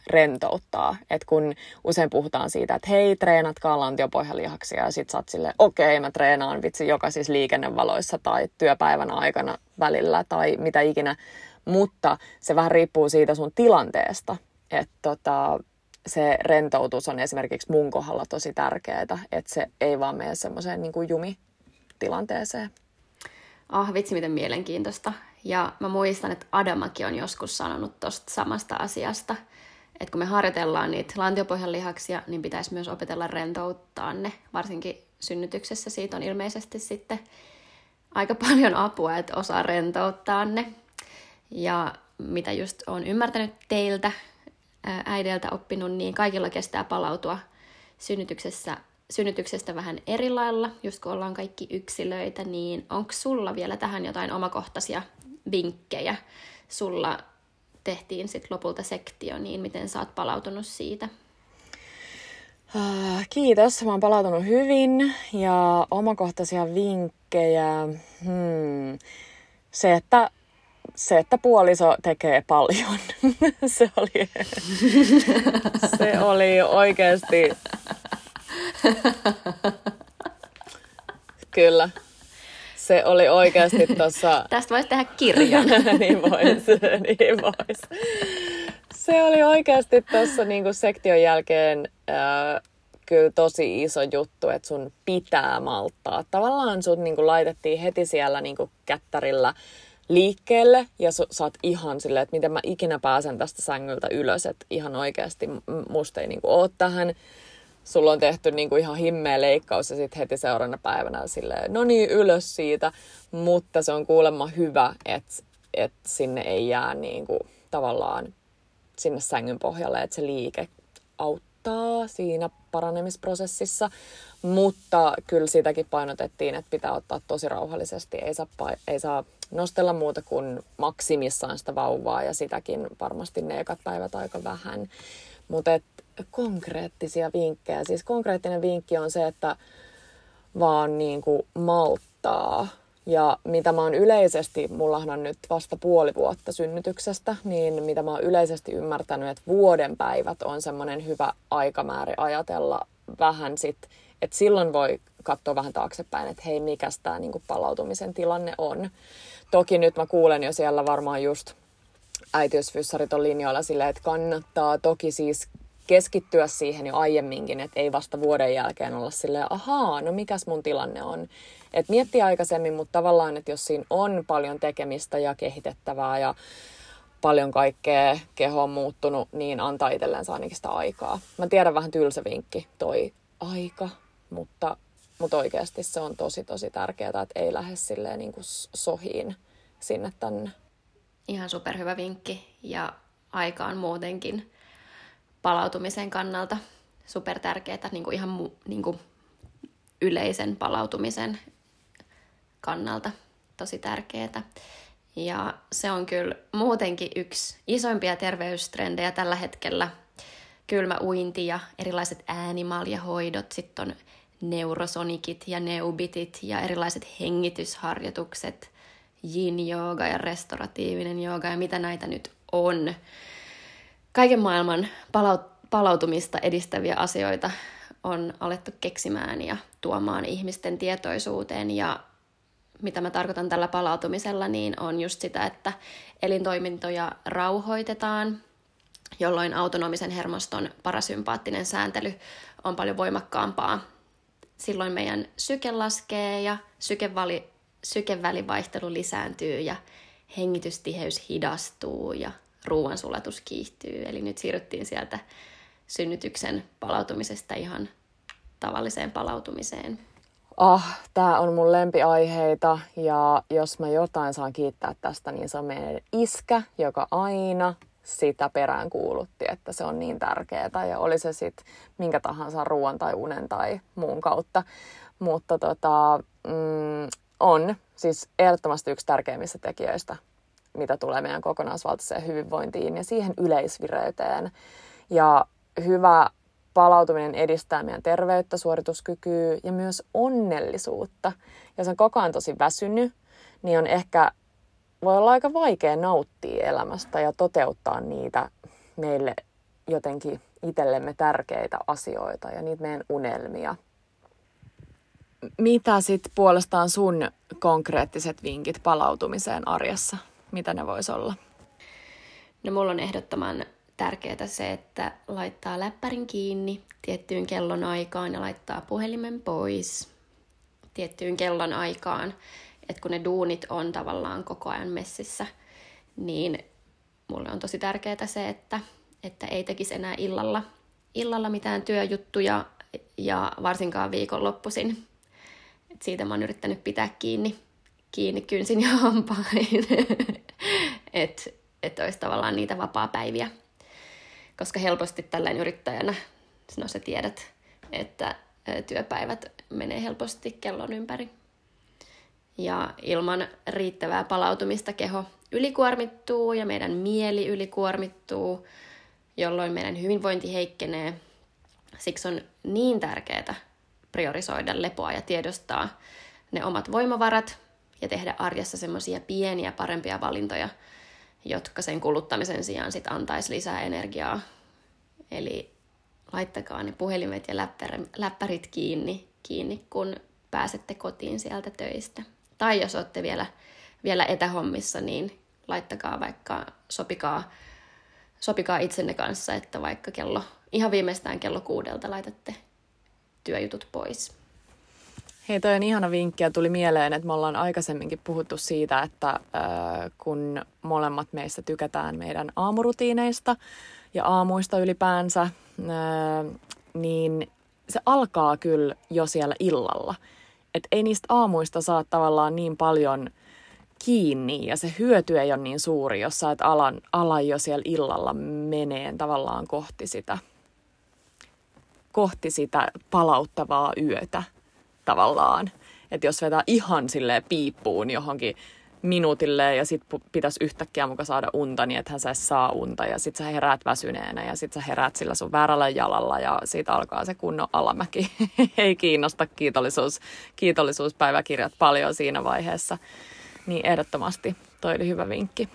[0.07, 0.97] rentouttaa.
[1.11, 5.97] Et kun usein puhutaan siitä, että hei, treenatkaa lantiopohjalihaksia ja sit sä oot silleen, okei,
[5.97, 11.17] okay, mä treenaan vitsi jokaisissa liikennevaloissa tai työpäivän aikana välillä tai mitä ikinä.
[11.65, 14.37] Mutta se vähän riippuu siitä sun tilanteesta.
[14.71, 15.59] Että tota,
[16.07, 20.93] se rentoutus on esimerkiksi mun kohdalla tosi tärkeää, että se ei vaan mene semmoiseen niin
[20.93, 22.71] kuin jumitilanteeseen.
[23.69, 25.13] Ah, vitsi miten mielenkiintoista.
[25.45, 29.37] Ja mä muistan, että Adamakin on joskus sanonut tuosta samasta asiasta,
[30.05, 34.33] että kun me harjoitellaan niitä lantiopohjan lihaksia, niin pitäisi myös opetella rentouttaa ne.
[34.53, 37.21] Varsinkin synnytyksessä siitä on ilmeisesti sitten
[38.15, 40.73] aika paljon apua, että osaa rentouttaa ne.
[41.51, 44.13] Ja mitä just on ymmärtänyt teiltä,
[45.05, 47.39] äideltä oppinut, niin kaikilla kestää palautua
[47.99, 48.77] synnytyksessä,
[49.11, 54.33] synnytyksestä vähän eri lailla, just kun ollaan kaikki yksilöitä, niin onko sulla vielä tähän jotain
[54.33, 55.03] omakohtaisia
[55.51, 56.17] vinkkejä?
[56.69, 57.19] Sulla
[57.85, 61.09] tehtiin sitten lopulta sektio, niin miten sä oot palautunut siitä?
[62.75, 67.89] Ah, kiitos, mä oon palautunut hyvin ja omakohtaisia vinkkejä.
[68.25, 68.99] Hmm.
[69.71, 70.31] Se, että
[70.95, 72.99] se, että puoliso tekee paljon.
[73.67, 74.31] se, oli,
[75.99, 77.51] se oli oikeasti...
[81.51, 81.91] Kyllä.
[82.87, 84.47] Se oli oikeasti tuossa...
[84.51, 85.67] Tästä voisi tehdä kirjan.
[85.99, 86.67] niin vois,
[87.19, 88.01] niin vois.
[88.95, 92.63] Se oli oikeasti tuossa niinku sektion jälkeen äh,
[93.07, 96.25] kyllä tosi iso juttu, että sun pitää malttaa.
[96.31, 99.55] Tavallaan sut niinku laitettiin heti siellä niinku kättärillä
[100.09, 104.47] liikkeelle ja sä, sä oot ihan silleen, että miten mä ikinä pääsen tästä sängyltä ylös,
[104.47, 105.49] että ihan oikeasti
[105.89, 107.15] musta ei niinku ole tähän.
[107.85, 112.11] Sulla on tehty niinku ihan himmeä leikkaus ja sitten heti seuraavana päivänä silleen, no niin,
[112.11, 112.93] ylös siitä.
[113.31, 115.35] Mutta se on kuulemma hyvä, että,
[115.75, 117.39] että sinne ei jää niinku
[117.71, 118.35] tavallaan
[118.99, 120.69] sinne sängyn pohjalle, että se liike
[121.19, 123.91] auttaa siinä paranemisprosessissa.
[124.43, 128.17] Mutta kyllä sitäkin painotettiin, että pitää ottaa tosi rauhallisesti.
[128.17, 128.47] Ei saa,
[128.89, 134.45] ei saa nostella muuta kuin maksimissaan sitä vauvaa ja sitäkin varmasti ne ekat päivät aika
[134.45, 134.89] vähän.
[135.49, 135.71] Mutta
[136.31, 137.85] konkreettisia vinkkejä.
[137.85, 139.57] Siis konkreettinen vinkki on se, että
[140.59, 142.69] vaan niin kuin malttaa.
[143.07, 148.11] Ja mitä mä oon yleisesti, mullahan on nyt vasta puoli vuotta synnytyksestä, niin mitä mä
[148.11, 152.87] oon yleisesti ymmärtänyt, että vuoden päivät on semmoinen hyvä aikamäärä ajatella
[153.19, 153.77] vähän sit,
[154.23, 158.91] että silloin voi katsoa vähän taaksepäin, että hei, mikä tämä niin palautumisen tilanne on.
[159.51, 161.53] Toki nyt mä kuulen jo siellä varmaan just
[162.33, 165.49] äitiysfyssarit on linjoilla silleen, että kannattaa toki siis
[165.87, 170.63] keskittyä siihen jo aiemminkin, että ei vasta vuoden jälkeen olla silleen, ahaa, no mikäs mun
[170.63, 171.29] tilanne on.
[171.73, 176.35] Että mietti aikaisemmin, mutta tavallaan, että jos siinä on paljon tekemistä ja kehitettävää ja
[177.21, 181.21] paljon kaikkea, keho on muuttunut, niin antaa itsellensä ainakin sitä aikaa.
[181.39, 183.89] Mä tiedän vähän tylsä vinkki, toi aika,
[184.31, 184.77] mutta,
[185.19, 188.45] mutta oikeasti se on tosi tosi tärkeää, että ei lähde silleen niin kuin
[188.75, 189.37] sohiin
[189.81, 190.51] sinne tänne.
[191.29, 192.93] Ihan superhyvä vinkki ja
[193.33, 194.51] aikaan muutenkin
[195.45, 196.57] palautumisen kannalta
[197.07, 198.99] super tärkeää, niin ihan mu, niin kuin
[200.03, 201.39] yleisen palautumisen
[202.61, 203.11] kannalta
[203.57, 204.43] tosi tärkeää.
[205.17, 209.89] Ja se on kyllä muutenkin yksi isoimpia terveystrendejä tällä hetkellä.
[210.67, 213.95] Kylmä uinti ja erilaiset äänimaljahoidot, sitten on
[214.41, 218.71] neurosonikit ja neubitit ja erilaiset hengitysharjoitukset,
[219.37, 222.95] yin jooga ja restauratiivinen jooga ja mitä näitä nyt on
[224.15, 227.51] kaiken maailman palaut- palautumista edistäviä asioita
[228.05, 231.71] on alettu keksimään ja tuomaan ihmisten tietoisuuteen.
[231.71, 232.01] Ja
[232.83, 235.73] mitä mä tarkoitan tällä palautumisella, niin on just sitä, että
[236.23, 238.43] elintoimintoja rauhoitetaan,
[239.21, 242.15] jolloin autonomisen hermoston parasympaattinen sääntely
[242.65, 243.81] on paljon voimakkaampaa.
[244.57, 247.49] Silloin meidän syke laskee ja sykevali,
[247.85, 249.77] sykevälivaihtelu lisääntyy ja
[250.37, 252.31] hengitystiheys hidastuu ja
[252.65, 254.03] ruoansulatus kiihtyy.
[254.07, 255.19] Eli nyt siirryttiin sieltä
[255.87, 257.89] synnytyksen palautumisesta ihan
[258.61, 259.99] tavalliseen palautumiseen.
[260.57, 265.65] Ah, tämä on mun lempiaiheita ja jos mä jotain saan kiittää tästä, niin se on
[265.65, 271.33] meidän iskä, joka aina sitä perään kuulutti, että se on niin tärkeää ja oli se
[271.33, 271.67] sitten
[271.99, 274.63] minkä tahansa ruoan tai unen tai muun kautta.
[275.19, 277.09] Mutta tota, mm,
[277.41, 280.17] on siis ehdottomasti yksi tärkeimmistä tekijöistä,
[280.77, 284.51] mitä tulee meidän kokonaisvaltaiseen hyvinvointiin ja siihen yleisvireyteen.
[285.11, 285.45] Ja
[285.85, 286.31] hyvä
[286.75, 291.33] palautuminen edistää meidän terveyttä, suorituskykyä ja myös onnellisuutta.
[291.79, 293.13] Jos on koko ajan tosi väsynyt,
[293.63, 294.31] niin on ehkä,
[295.05, 298.51] voi olla aika vaikea nauttia elämästä ja toteuttaa niitä
[298.97, 299.35] meille
[299.89, 303.77] jotenkin itsellemme tärkeitä asioita ja niitä meidän unelmia.
[305.59, 310.17] Mitä sitten puolestaan sun konkreettiset vinkit palautumiseen arjessa?
[310.55, 311.35] Mitä ne vois olla?
[312.63, 313.65] No mulla on ehdottoman
[313.97, 320.09] tärkeää se, että laittaa läppärin kiinni tiettyyn kellon aikaan ja laittaa puhelimen pois
[320.95, 322.35] tiettyyn kellon aikaan.
[322.89, 325.47] Että kun ne duunit on tavallaan koko ajan messissä,
[326.17, 326.59] niin
[327.29, 328.81] mulle on tosi tärkeää se, että,
[329.23, 330.63] että ei tekisi enää illalla,
[331.15, 332.65] illalla mitään työjuttuja
[333.17, 335.07] ja varsinkaan viikonloppuisin.
[335.91, 337.64] Et siitä mä oon yrittänyt pitää kiinni,
[338.15, 339.69] kiinni kynsin ja hampain,
[341.13, 341.51] että
[341.83, 343.51] et olisi tavallaan niitä vapaa-päiviä
[344.59, 346.15] koska helposti tällainen yrittäjänä,
[346.77, 347.53] no sä tiedät,
[347.93, 348.35] että
[348.87, 351.31] työpäivät menee helposti kellon ympäri.
[352.59, 358.67] Ja ilman riittävää palautumista keho ylikuormittuu ja meidän mieli ylikuormittuu,
[359.37, 361.15] jolloin meidän hyvinvointi heikkenee.
[361.99, 363.55] Siksi on niin tärkeää
[364.13, 366.01] priorisoida lepoa ja tiedostaa
[366.53, 367.59] ne omat voimavarat
[368.05, 370.69] ja tehdä arjessa semmoisia pieniä parempia valintoja–
[371.45, 374.41] jotka sen kuluttamisen sijaan sit antaisi lisää energiaa.
[375.31, 375.71] Eli
[376.33, 377.57] laittakaa ne puhelimet ja
[378.17, 380.17] läppärit kiinni, kiinni, kun
[380.51, 382.23] pääsette kotiin sieltä töistä.
[382.59, 383.47] Tai jos olette vielä,
[384.05, 387.53] vielä etähommissa, niin laittakaa vaikka, sopikaa,
[388.41, 392.55] sopikaa itsenne kanssa, että vaikka kello, ihan viimeistään kello kuudelta laitatte
[393.45, 394.44] työjutut pois.
[395.49, 399.29] Hei, toi on ihana vinkki ja tuli mieleen, että me ollaan aikaisemminkin puhuttu siitä, että
[399.29, 403.57] äh, kun molemmat meistä tykätään meidän aamurutiineista
[404.15, 405.51] ja aamuista ylipäänsä, äh,
[406.95, 407.51] niin
[407.89, 410.15] se alkaa kyllä jo siellä illalla.
[410.75, 413.31] Että ei niistä aamuista saa tavallaan niin paljon
[414.05, 417.83] kiinni ja se hyöty ei ole niin suuri, jos sä et alan, ala jo siellä
[417.85, 418.35] illalla
[418.69, 420.39] meneen tavallaan kohti sitä,
[422.13, 424.43] kohti sitä palauttavaa yötä
[425.05, 425.71] tavallaan.
[426.11, 428.57] Että jos vetää ihan sille piippuun johonkin
[429.05, 433.37] minuutille ja sit pitäisi yhtäkkiä muka saada unta, niin ethän sä saa unta ja sit
[433.37, 437.35] sä heräät väsyneenä ja sit sä heräät sillä sun väärällä jalalla ja siitä alkaa se
[437.35, 438.33] kunnon alamäki.
[438.79, 440.21] Ei kiinnosta kiitollisuus,
[440.57, 442.99] kiitollisuuspäiväkirjat paljon siinä vaiheessa.
[443.67, 445.69] Niin ehdottomasti toi oli hyvä vinkki.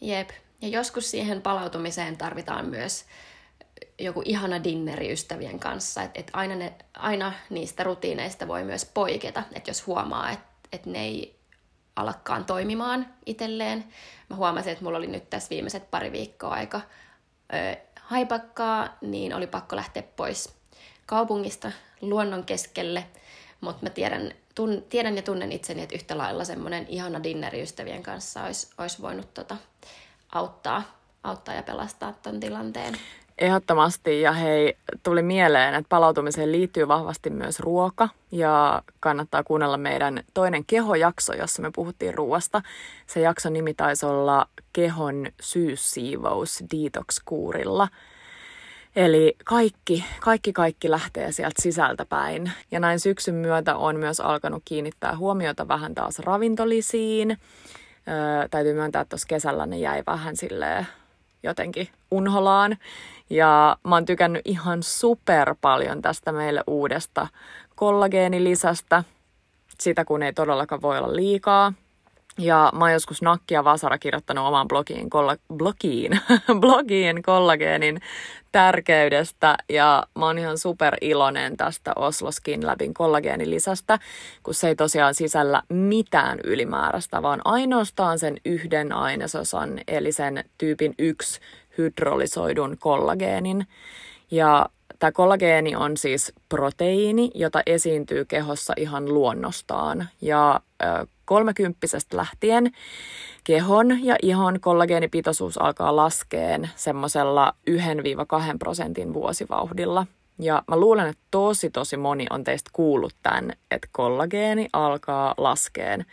[0.00, 0.30] Jep.
[0.62, 3.04] Ja joskus siihen palautumiseen tarvitaan myös
[4.04, 6.02] joku ihana dinneri ystävien kanssa.
[6.02, 10.86] Että et aina, ne, aina niistä rutiineista voi myös poiketa, että jos huomaa, että et
[10.86, 11.36] ne ei
[11.96, 13.84] alakkaan toimimaan itselleen.
[14.30, 16.80] Mä huomasin, että mulla oli nyt tässä viimeiset pari viikkoa aika
[17.54, 20.54] ö, haipakkaa, niin oli pakko lähteä pois
[21.06, 23.06] kaupungista luonnon keskelle.
[23.60, 28.02] Mutta mä tiedän, tun, tiedän ja tunnen itseni, että yhtä lailla semmoinen ihana dinneri ystävien
[28.02, 29.56] kanssa olisi, olisi voinut tota,
[30.32, 30.82] auttaa,
[31.24, 32.98] auttaa ja pelastaa ton tilanteen.
[33.38, 40.22] Ehdottomasti ja hei, tuli mieleen, että palautumiseen liittyy vahvasti myös ruoka ja kannattaa kuunnella meidän
[40.34, 42.62] toinen kehojakso, jossa me puhuttiin ruoasta.
[43.06, 47.88] Se jakso nimi taisi olla kehon syyssiivous detox-kuurilla.
[48.96, 52.52] Eli kaikki, kaikki, kaikki lähtee sieltä sisältä päin.
[52.70, 57.30] Ja näin syksyn myötä on myös alkanut kiinnittää huomiota vähän taas ravintolisiin.
[58.08, 60.86] Öö, täytyy myöntää, että tuossa kesällä ne jäi vähän silleen
[61.42, 62.76] jotenkin unholaan.
[63.32, 67.26] Ja mä oon tykännyt ihan super paljon tästä meille uudesta
[67.74, 69.04] kollageenilisasta.
[69.80, 71.72] Sitä kun ei todellakaan voi olla liikaa.
[72.38, 76.20] Ja mä oon joskus Nakki ja Vasara kirjoittanut omaan blogiin, kolla, blogiin,
[76.60, 78.00] blogiin kollageenin
[78.52, 79.56] tärkeydestä.
[79.68, 83.98] Ja mä oon ihan super iloinen tästä Oslo Skin Labin kollageenilisasta,
[84.42, 90.94] kun se ei tosiaan sisällä mitään ylimääräistä, vaan ainoastaan sen yhden ainesosan, eli sen tyypin
[90.98, 91.40] yksi
[91.78, 93.66] hydrolysoidun kollageenin.
[94.30, 100.08] Ja tämä kollageeni on siis proteiini, jota esiintyy kehossa ihan luonnostaan.
[100.20, 100.60] Ja
[101.24, 102.72] kolmekymppisestä lähtien
[103.44, 107.74] kehon ja ihon kollageenipitoisuus alkaa laskeen semmoisella 1-2
[108.58, 110.06] prosentin vuosivauhdilla.
[110.38, 116.04] Ja mä luulen, että tosi tosi moni on teistä kuullut tämän, että kollageeni alkaa laskeen.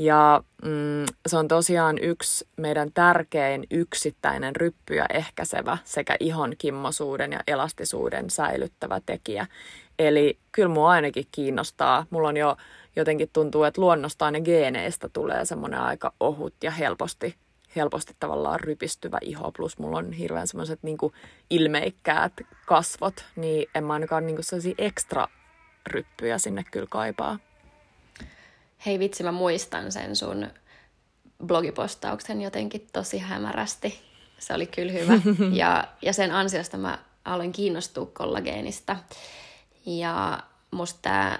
[0.00, 7.40] Ja mm, se on tosiaan yksi meidän tärkein yksittäinen ryppyjä ehkäisevä sekä ihon kimmosuuden ja
[7.46, 9.46] elastisuuden säilyttävä tekijä.
[9.98, 12.06] Eli kyllä mua ainakin kiinnostaa.
[12.10, 12.56] Mulla on jo
[12.96, 17.34] jotenkin tuntuu, että luonnostaan ja geeneistä tulee semmoinen aika ohut ja helposti,
[17.76, 19.52] helposti tavallaan rypistyvä iho.
[19.52, 20.98] Plus mulla on hirveän semmoiset niin
[21.50, 22.32] ilmeikkäät
[22.66, 25.28] kasvot, niin en mä ainakaan niin sellaisia ekstra
[25.86, 27.38] ryppyjä sinne kyllä kaipaa.
[28.86, 30.46] Hei vitsi, mä muistan sen sun
[31.46, 34.00] blogipostauksen jotenkin tosi hämärästi.
[34.38, 35.12] Se oli kyllä hyvä.
[35.52, 38.96] Ja, ja sen ansiosta mä aloin kiinnostua kollageenista.
[39.86, 40.38] Ja
[40.70, 41.38] musta tämä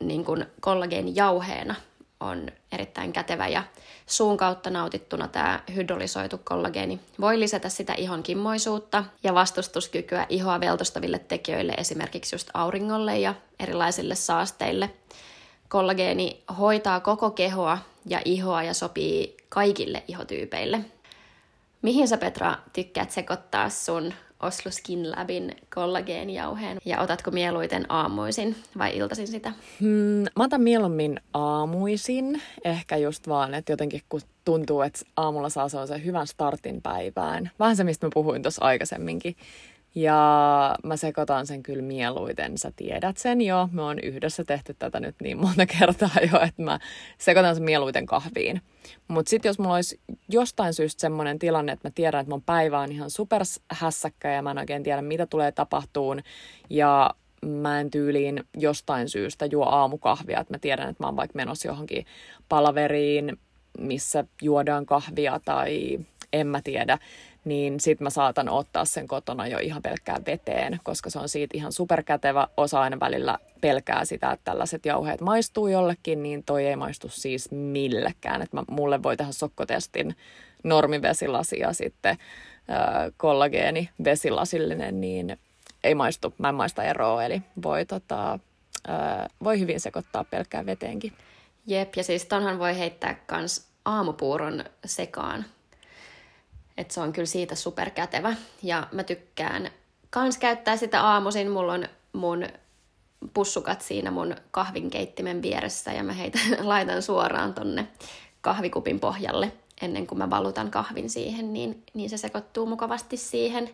[0.00, 1.74] niin kuin kollageenijauheena
[2.20, 3.62] on erittäin kätevä ja
[4.06, 11.18] suun kautta nautittuna tämä hydrolysoitu kollageeni voi lisätä sitä ihon kimmoisuutta ja vastustuskykyä ihoa veltostaville
[11.18, 14.90] tekijöille, esimerkiksi just auringolle ja erilaisille saasteille.
[15.68, 20.80] Kollageeni hoitaa koko kehoa ja ihoa ja sopii kaikille ihotyypeille.
[21.82, 28.96] Mihin sä Petra tykkäät sekoittaa sun Oslo Skin Labin kollageenijauheen ja otatko mieluiten aamuisin vai
[28.96, 29.52] iltaisin sitä?
[29.80, 35.68] Hmm, mä otan mieluummin aamuisin, ehkä just vaan, että jotenkin kun tuntuu, että aamulla saa
[35.68, 37.50] se hyvän startin päivään.
[37.58, 39.36] Vähän se, mistä mä puhuin tuossa aikaisemminkin.
[40.00, 43.68] Ja mä sekoitan sen kyllä mieluiten, sä tiedät sen jo.
[43.72, 46.78] Me on yhdessä tehty tätä nyt niin monta kertaa jo, että mä
[47.18, 48.62] sekoitan sen mieluiten kahviin.
[49.08, 52.78] Mutta sitten jos mulla olisi jostain syystä semmoinen tilanne, että mä tiedän, että mun päivä
[52.78, 56.20] on ihan superhässäkkä ja mä en oikein tiedä, mitä tulee tapahtuun.
[56.70, 57.10] Ja
[57.46, 61.68] mä en tyyliin jostain syystä juo aamukahvia, että mä tiedän, että mä oon vaikka menossa
[61.68, 62.06] johonkin
[62.48, 63.38] palaveriin,
[63.78, 65.98] missä juodaan kahvia tai
[66.32, 66.98] en mä tiedä,
[67.48, 71.56] niin sit mä saatan ottaa sen kotona jo ihan pelkkään veteen, koska se on siitä
[71.56, 72.48] ihan superkätevä.
[72.56, 77.50] Osa aina välillä pelkää sitä, että tällaiset jauheet maistuu jollekin, niin toi ei maistu siis
[77.50, 78.42] millekään.
[78.42, 80.16] Että mulle voi tehdä sokkotestin
[80.64, 82.10] normivesilasi ja sitten
[82.70, 85.38] äh, kollageeni vesilasillinen, niin
[85.84, 88.32] ei maistu, mä en maista eroa, eli voi, tota,
[88.88, 91.12] äh, voi hyvin sekoittaa pelkkään veteenkin.
[91.66, 95.44] Jep, ja siis tonhan voi heittää kans aamupuuron sekaan
[96.78, 98.34] että se on kyllä siitä superkätevä.
[98.62, 99.70] Ja mä tykkään
[100.10, 101.50] kans käyttää sitä aamuisin.
[101.50, 102.46] Mulla on mun
[103.34, 107.88] pussukat siinä mun kahvinkeittimen vieressä ja mä heitä laitan suoraan tonne
[108.40, 113.70] kahvikupin pohjalle ennen kuin mä valutan kahvin siihen, niin, niin se sekoittuu mukavasti siihen.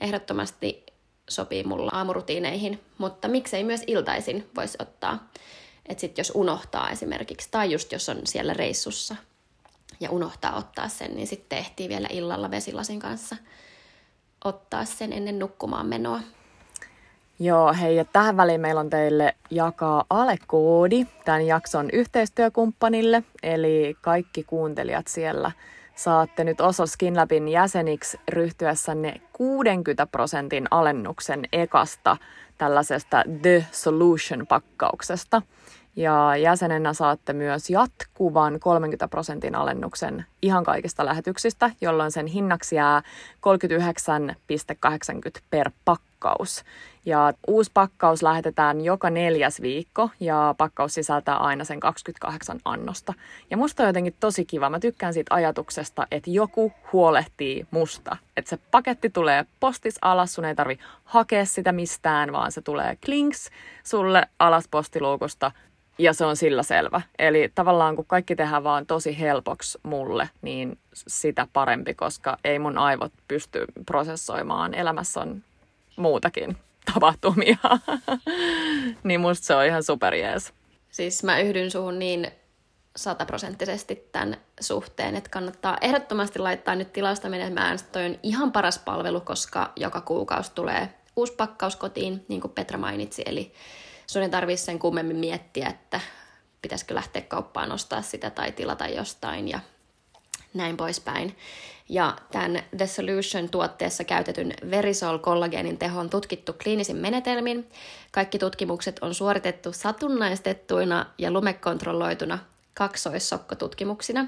[0.00, 0.86] Ehdottomasti
[1.28, 5.28] sopii mulla aamurutiineihin, mutta miksei myös iltaisin voisi ottaa.
[5.86, 9.16] Että sit jos unohtaa esimerkiksi, tai just jos on siellä reissussa
[10.00, 13.36] ja unohtaa ottaa sen, niin sitten tehtiin vielä illalla vesilasin kanssa
[14.44, 16.20] ottaa sen ennen nukkumaan menoa.
[17.40, 24.44] Joo, hei, ja tähän väliin meillä on teille jakaa alekoodi tämän jakson yhteistyökumppanille, eli kaikki
[24.44, 25.52] kuuntelijat siellä
[25.98, 32.16] saatte nyt Oso Skinlabin jäseniksi ryhtyessänne 60 prosentin alennuksen ekasta
[32.58, 35.42] tällaisesta The Solution-pakkauksesta.
[35.96, 43.02] Ja jäsenenä saatte myös jatkuvan 30 prosentin alennuksen ihan kaikista lähetyksistä, jolloin sen hinnaksi jää
[45.36, 46.64] 39,80 per pakkaus.
[47.06, 53.14] Ja uusi pakkaus lähetetään joka neljäs viikko ja pakkaus sisältää aina sen 28 annosta.
[53.50, 54.70] Ja musta on jotenkin tosi kiva.
[54.70, 58.16] Mä tykkään siitä ajatuksesta, että joku huolehtii musta.
[58.36, 62.96] Että se paketti tulee postis alas, sun ei tarvi hakea sitä mistään, vaan se tulee
[63.04, 63.50] klinks
[63.84, 65.52] sulle alas postiluukusta–
[65.98, 67.00] ja se on sillä selvä.
[67.18, 72.78] Eli tavallaan kun kaikki tehdään vaan tosi helpoksi mulle, niin sitä parempi, koska ei mun
[72.78, 74.74] aivot pysty prosessoimaan.
[74.74, 75.42] Elämässä on
[75.96, 76.56] muutakin
[76.94, 77.58] tapahtumia.
[79.04, 80.52] niin musta se on ihan superjees.
[80.90, 82.30] Siis mä yhdyn suhun niin
[82.96, 87.78] sataprosenttisesti tämän suhteen, että kannattaa ehdottomasti laittaa nyt tilausta menemään.
[87.92, 92.78] Toi on ihan paras palvelu, koska joka kuukausi tulee uusi pakkaus kotiin, niin kuin Petra
[92.78, 93.52] mainitsi, eli
[94.10, 96.00] sun ei tarvitse sen kummemmin miettiä, että
[96.62, 99.60] pitäisikö lähteä kauppaan ostaa sitä tai tilata jostain ja
[100.54, 101.36] näin poispäin.
[101.88, 107.68] Ja tämän The Solution-tuotteessa käytetyn Verisol-kollageenin teho on tutkittu kliinisin menetelmin.
[108.12, 112.38] Kaikki tutkimukset on suoritettu satunnaistettuina ja lumekontrolloituna
[112.74, 114.26] kaksoissokkotutkimuksina.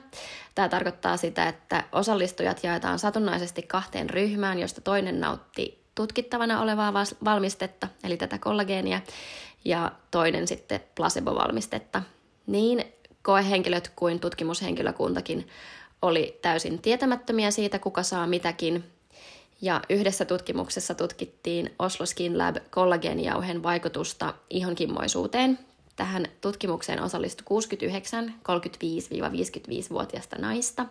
[0.55, 6.93] Tämä tarkoittaa sitä, että osallistujat jaetaan satunnaisesti kahteen ryhmään, josta toinen nautti tutkittavana olevaa
[7.25, 9.01] valmistetta, eli tätä kollageenia,
[9.65, 12.03] ja toinen sitten placebo-valmistetta.
[12.47, 12.85] Niin
[13.23, 15.49] koehenkilöt kuin tutkimushenkilökuntakin
[16.03, 18.85] oli täysin tietämättömiä siitä, kuka saa mitäkin.
[19.63, 25.59] Ja yhdessä tutkimuksessa tutkittiin Oslo Skin Lab kollageenijauhen vaikutusta ihon kimmoisuuteen.
[25.97, 30.87] Tähän tutkimukseen osallistui 69 35-55-vuotiaista naista.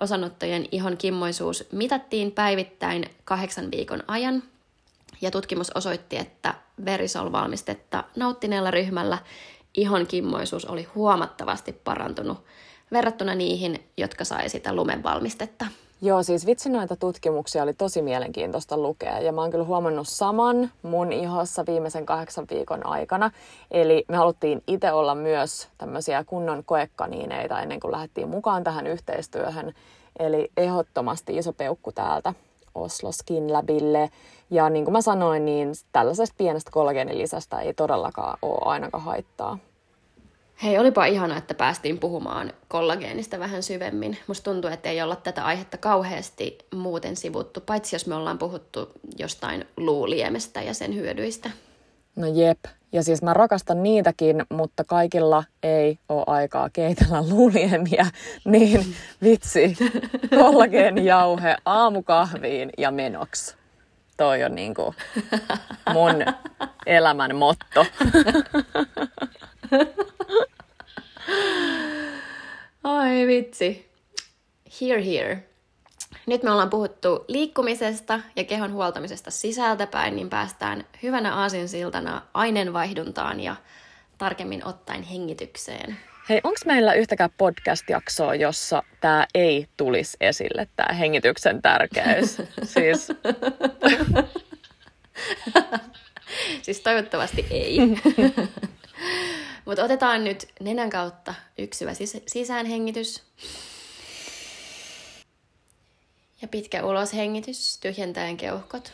[0.00, 4.42] Osanottojen ihon kimmoisuus mitattiin päivittäin kahdeksan viikon ajan,
[5.20, 9.18] ja tutkimus osoitti, että verisol-valmistetta nauttineella ryhmällä
[9.74, 12.38] ihon kimmoisuus oli huomattavasti parantunut
[12.92, 15.66] verrattuna niihin, jotka sai sitä lumenvalmistetta.
[16.04, 20.70] Joo, siis vitsi noita tutkimuksia oli tosi mielenkiintoista lukea ja mä oon kyllä huomannut saman
[20.82, 23.30] mun ihossa viimeisen kahdeksan viikon aikana.
[23.70, 29.72] Eli me haluttiin itse olla myös tämmöisiä kunnon koekaniineita ennen kuin lähdettiin mukaan tähän yhteistyöhön.
[30.18, 32.34] Eli ehdottomasti iso peukku täältä
[32.74, 34.10] Oslo Skin Labille.
[34.50, 39.58] Ja niin kuin mä sanoin, niin tällaisesta pienestä kollageenilisästä ei todellakaan ole ainakaan haittaa.
[40.62, 44.18] Hei, olipa ihana, että päästiin puhumaan kollageenista vähän syvemmin.
[44.26, 48.92] Musta tuntuu, että ei olla tätä aihetta kauheasti muuten sivuttu, paitsi jos me ollaan puhuttu
[49.18, 51.50] jostain luuliemestä ja sen hyödyistä.
[52.16, 52.58] No jep,
[52.92, 58.06] ja siis mä rakastan niitäkin, mutta kaikilla ei ole aikaa keitellä luuliemiä,
[58.44, 59.76] niin vitsi,
[60.30, 63.56] kollageenijauhe aamukahviin ja menoksi.
[64.16, 64.94] Toi on niinku
[65.92, 66.14] mun
[66.86, 67.86] elämän motto.
[72.84, 73.92] Ai vitsi.
[74.80, 75.51] Here, here.
[76.26, 83.56] Nyt me ollaan puhuttu liikkumisesta ja kehon huoltamisesta sisältäpäin, niin päästään hyvänä aasinsiltana aineenvaihduntaan ja
[84.18, 85.96] tarkemmin ottaen hengitykseen.
[86.28, 92.36] Hei, onko meillä yhtäkään podcast-jaksoa, jossa tämä ei tulisi esille, tämä hengityksen tärkeys?
[92.74, 93.08] siis...
[96.62, 97.78] siis toivottavasti ei.
[99.64, 103.22] Mutta otetaan nyt nenän kautta yksi syvä sis- sisäänhengitys.
[106.42, 108.92] Ja pitkä uloshengitys tyhjentäen keuhkot.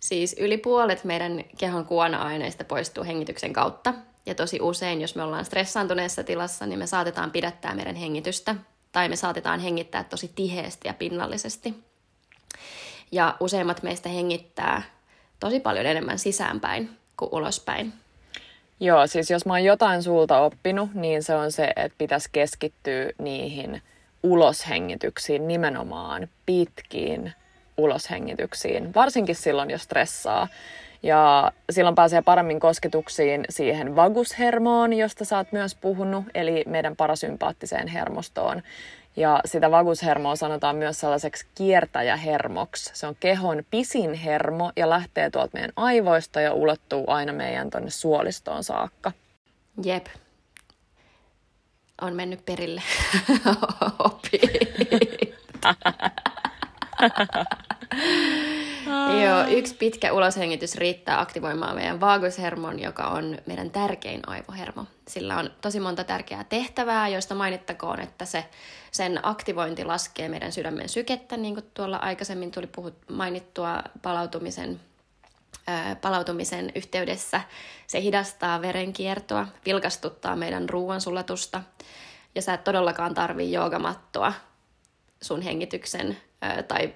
[0.00, 3.94] Siis yli puolet meidän kehon kuona-aineista poistuu hengityksen kautta.
[4.26, 8.54] Ja tosi usein, jos me ollaan stressaantuneessa tilassa, niin me saatetaan pidättää meidän hengitystä.
[8.92, 11.74] Tai me saatetaan hengittää tosi tiheesti ja pinnallisesti.
[13.12, 14.82] Ja useimmat meistä hengittää
[15.40, 18.03] tosi paljon enemmän sisäänpäin kuin ulospäin.
[18.80, 23.10] Joo, siis jos mä oon jotain sulta oppinut, niin se on se, että pitäisi keskittyä
[23.18, 23.82] niihin
[24.22, 27.32] uloshengityksiin, nimenomaan pitkiin
[27.76, 30.48] uloshengityksiin, varsinkin silloin, jos stressaa.
[31.02, 37.88] Ja silloin pääsee paremmin kosketuksiin siihen vagushermoon, josta sä oot myös puhunut, eli meidän parasympaattiseen
[37.88, 38.62] hermostoon.
[39.16, 42.90] Ja sitä vagushermoa sanotaan myös sellaiseksi kiertäjähermoksi.
[42.94, 47.90] Se on kehon pisin hermo ja lähtee tuolta meidän aivoista ja ulottuu aina meidän tonne
[47.90, 49.12] suolistoon saakka.
[49.84, 50.06] Jep.
[52.02, 52.82] On mennyt perille.
[59.24, 64.84] Joo, yksi pitkä uloshengitys riittää aktivoimaan meidän vaagushermon, joka on meidän tärkein aivohermo.
[65.08, 68.44] Sillä on tosi monta tärkeää tehtävää, joista mainittakoon, että se,
[68.94, 74.80] sen aktivointi laskee meidän sydämen sykettä, niin kuin tuolla aikaisemmin tuli puhut, mainittua palautumisen,
[76.00, 77.40] palautumisen yhteydessä.
[77.86, 81.62] Se hidastaa verenkiertoa, vilkastuttaa meidän ruoansulatusta,
[82.34, 84.32] ja sä et todellakaan tarvii joogamattoa
[85.22, 86.16] sun hengityksen
[86.68, 86.94] tai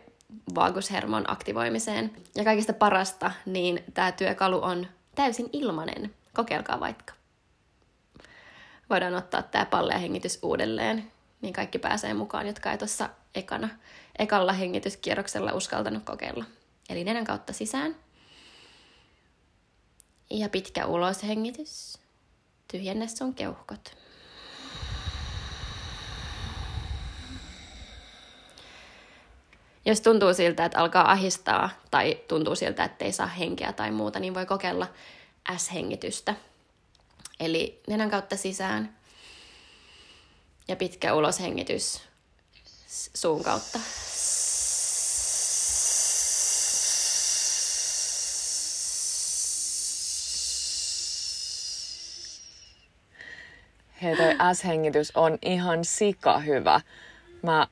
[0.54, 2.12] vaagushermon aktivoimiseen.
[2.36, 6.14] Ja kaikista parasta, niin tämä työkalu on täysin ilmanen.
[6.34, 7.12] Kokeilkaa vaikka.
[8.90, 13.68] Voidaan ottaa tämä pallea hengitys uudelleen, niin kaikki pääsee mukaan, jotka ei tuossa ekana,
[14.18, 16.44] ekalla hengityskierroksella uskaltanut kokeilla.
[16.88, 17.96] Eli nenän kautta sisään.
[20.30, 21.98] Ja pitkä uloshengitys.
[22.72, 23.96] Tyhjennä sun keuhkot.
[29.84, 34.20] Jos tuntuu siltä, että alkaa ahistaa tai tuntuu siltä, että ei saa henkeä tai muuta,
[34.20, 34.86] niin voi kokeilla
[35.56, 36.34] S-hengitystä.
[37.40, 38.97] Eli nenän kautta sisään
[40.68, 42.00] ja pitkä uloshengitys
[43.14, 43.78] suun kautta.
[54.02, 56.80] Hei, toi S-hengitys on ihan sika hyvä.
[57.42, 57.66] Mä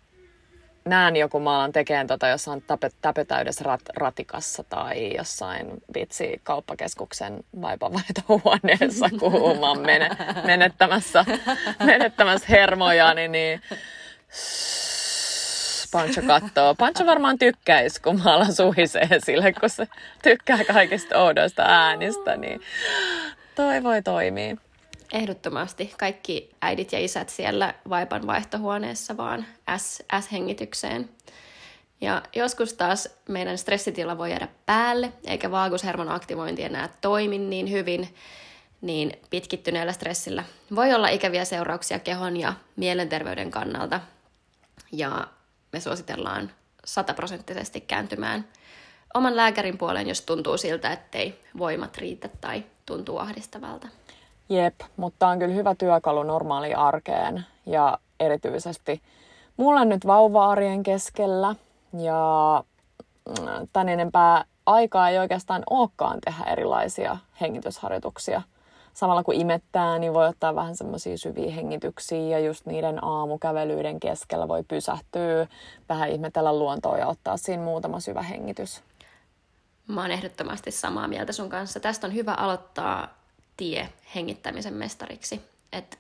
[0.87, 7.45] näen joku, mä alan tekemään tota jossain täpö, täpötäydessä rat, ratikassa tai jossain vitsi kauppakeskuksen
[7.63, 10.11] vaipavaihtohuoneessa, kun mä oon mene,
[10.45, 11.25] menettämässä,
[11.85, 13.61] menettämässä hermoja, niin, niin
[15.93, 16.75] Pancho kattoo.
[16.75, 19.89] Pancho varmaan tykkäisi, kun mä alan suhisee sille, kun se
[20.23, 22.61] tykkää kaikista oudoista äänistä, niin
[23.55, 24.57] toi voi toimia.
[25.13, 25.95] Ehdottomasti.
[25.99, 29.47] Kaikki äidit ja isät siellä vaipan vaihtohuoneessa vaan
[30.21, 31.09] S-hengitykseen.
[32.01, 38.15] Ja joskus taas meidän stressitila voi jäädä päälle, eikä vaagushermon aktivointi enää toimi niin hyvin,
[38.81, 40.45] niin pitkittyneellä stressillä
[40.75, 44.01] voi olla ikäviä seurauksia kehon ja mielenterveyden kannalta.
[44.93, 45.29] Ja
[45.73, 46.53] me suositellaan
[46.85, 48.49] sataprosenttisesti kääntymään
[49.15, 53.89] oman lääkärin puoleen, jos tuntuu siltä, ettei voimat riitä tai tuntuu ahdistavalta.
[54.49, 59.03] Jep, mutta on kyllä hyvä työkalu normaaliin arkeen ja erityisesti
[59.57, 61.55] mulla nyt vauva-arjen keskellä
[61.99, 62.65] ja
[63.29, 68.43] mm, tän enempää aikaa ei oikeastaan olekaan tehdä erilaisia hengitysharjoituksia.
[68.95, 74.49] Samalla kun imettää, niin voi ottaa vähän semmoisia syviä hengityksiä ja just niiden aamukävelyiden keskellä
[74.49, 75.47] voi pysähtyä,
[75.89, 78.83] vähän ihmetellä luontoa ja ottaa siinä muutama syvä hengitys.
[79.89, 81.81] Mä oon ehdottomasti samaa mieltä sun kanssa.
[81.81, 83.09] Tästä on hyvä aloittaa
[83.57, 85.41] tie hengittämisen mestariksi.
[85.73, 85.99] Et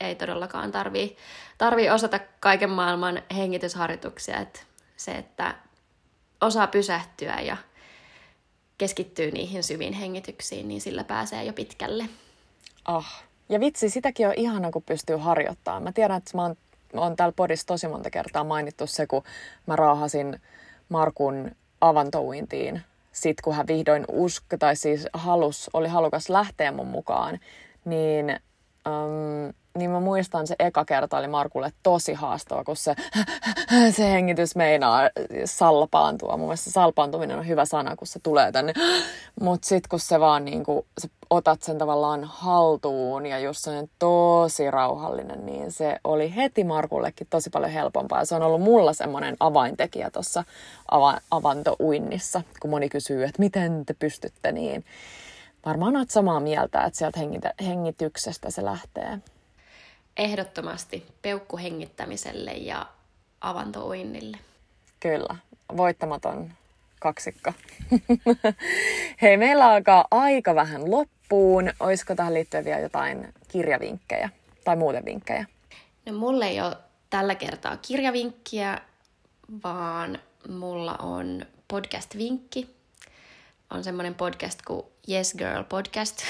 [0.00, 1.16] ei todellakaan tarvii,
[1.58, 4.40] tarvii osata kaiken maailman hengitysharjoituksia.
[4.40, 4.66] Et
[4.96, 5.54] se, että
[6.40, 7.56] osaa pysähtyä ja
[8.78, 12.08] keskittyy niihin syviin hengityksiin, niin sillä pääsee jo pitkälle.
[12.84, 15.82] Ah, ja vitsi, sitäkin on ihana, kun pystyy harjoittamaan.
[15.82, 16.56] Mä tiedän, että mä oon,
[16.94, 19.22] oon täällä podissa tosi monta kertaa mainittu se, kun
[19.66, 20.40] mä raahasin
[20.88, 22.82] Markun avantouintiin
[23.16, 27.38] sitten kun hän vihdoin usko, tai siis halus, oli halukas lähteä mun mukaan,
[27.84, 28.40] niin,
[29.76, 32.94] niin mä muistan se eka kerta oli Markulle tosi haastava, kun se,
[33.96, 35.00] se hengitys meinaa
[35.44, 36.36] salpaantua.
[36.36, 38.72] Mun mielestä salpaantuminen on hyvä sana, kun se tulee tänne.
[39.40, 43.90] Mutta sitten kun se vaan niin kuin, se otat sen tavallaan haltuun ja just sellainen
[43.98, 48.24] tosi rauhallinen, niin se oli heti Markullekin tosi paljon helpompaa.
[48.24, 50.44] Se on ollut mulla semmoinen avaintekijä tuossa
[50.92, 54.84] ava- avantouinnissa, kun moni kysyy, että miten te pystytte niin.
[55.66, 57.20] Varmaan olet samaa mieltä, että sieltä
[57.66, 59.18] hengityksestä se lähtee.
[60.16, 62.86] Ehdottomasti peukkuhengittämiselle ja
[63.40, 64.38] avantouinnille.
[65.00, 65.36] Kyllä,
[65.76, 66.52] voittamaton
[67.00, 67.52] kaksikko.
[69.22, 71.72] Hei, meillä alkaa aika vähän loppuun.
[71.80, 74.30] Olisiko tähän liittyen vielä jotain kirjavinkkejä
[74.64, 75.46] tai muuten vinkkejä?
[76.06, 76.76] No mulle ei ole
[77.10, 78.80] tällä kertaa kirjavinkkiä,
[79.64, 82.75] vaan mulla on podcast-vinkki.
[83.70, 86.18] On semmoinen podcast kuin Yes Girl Podcast.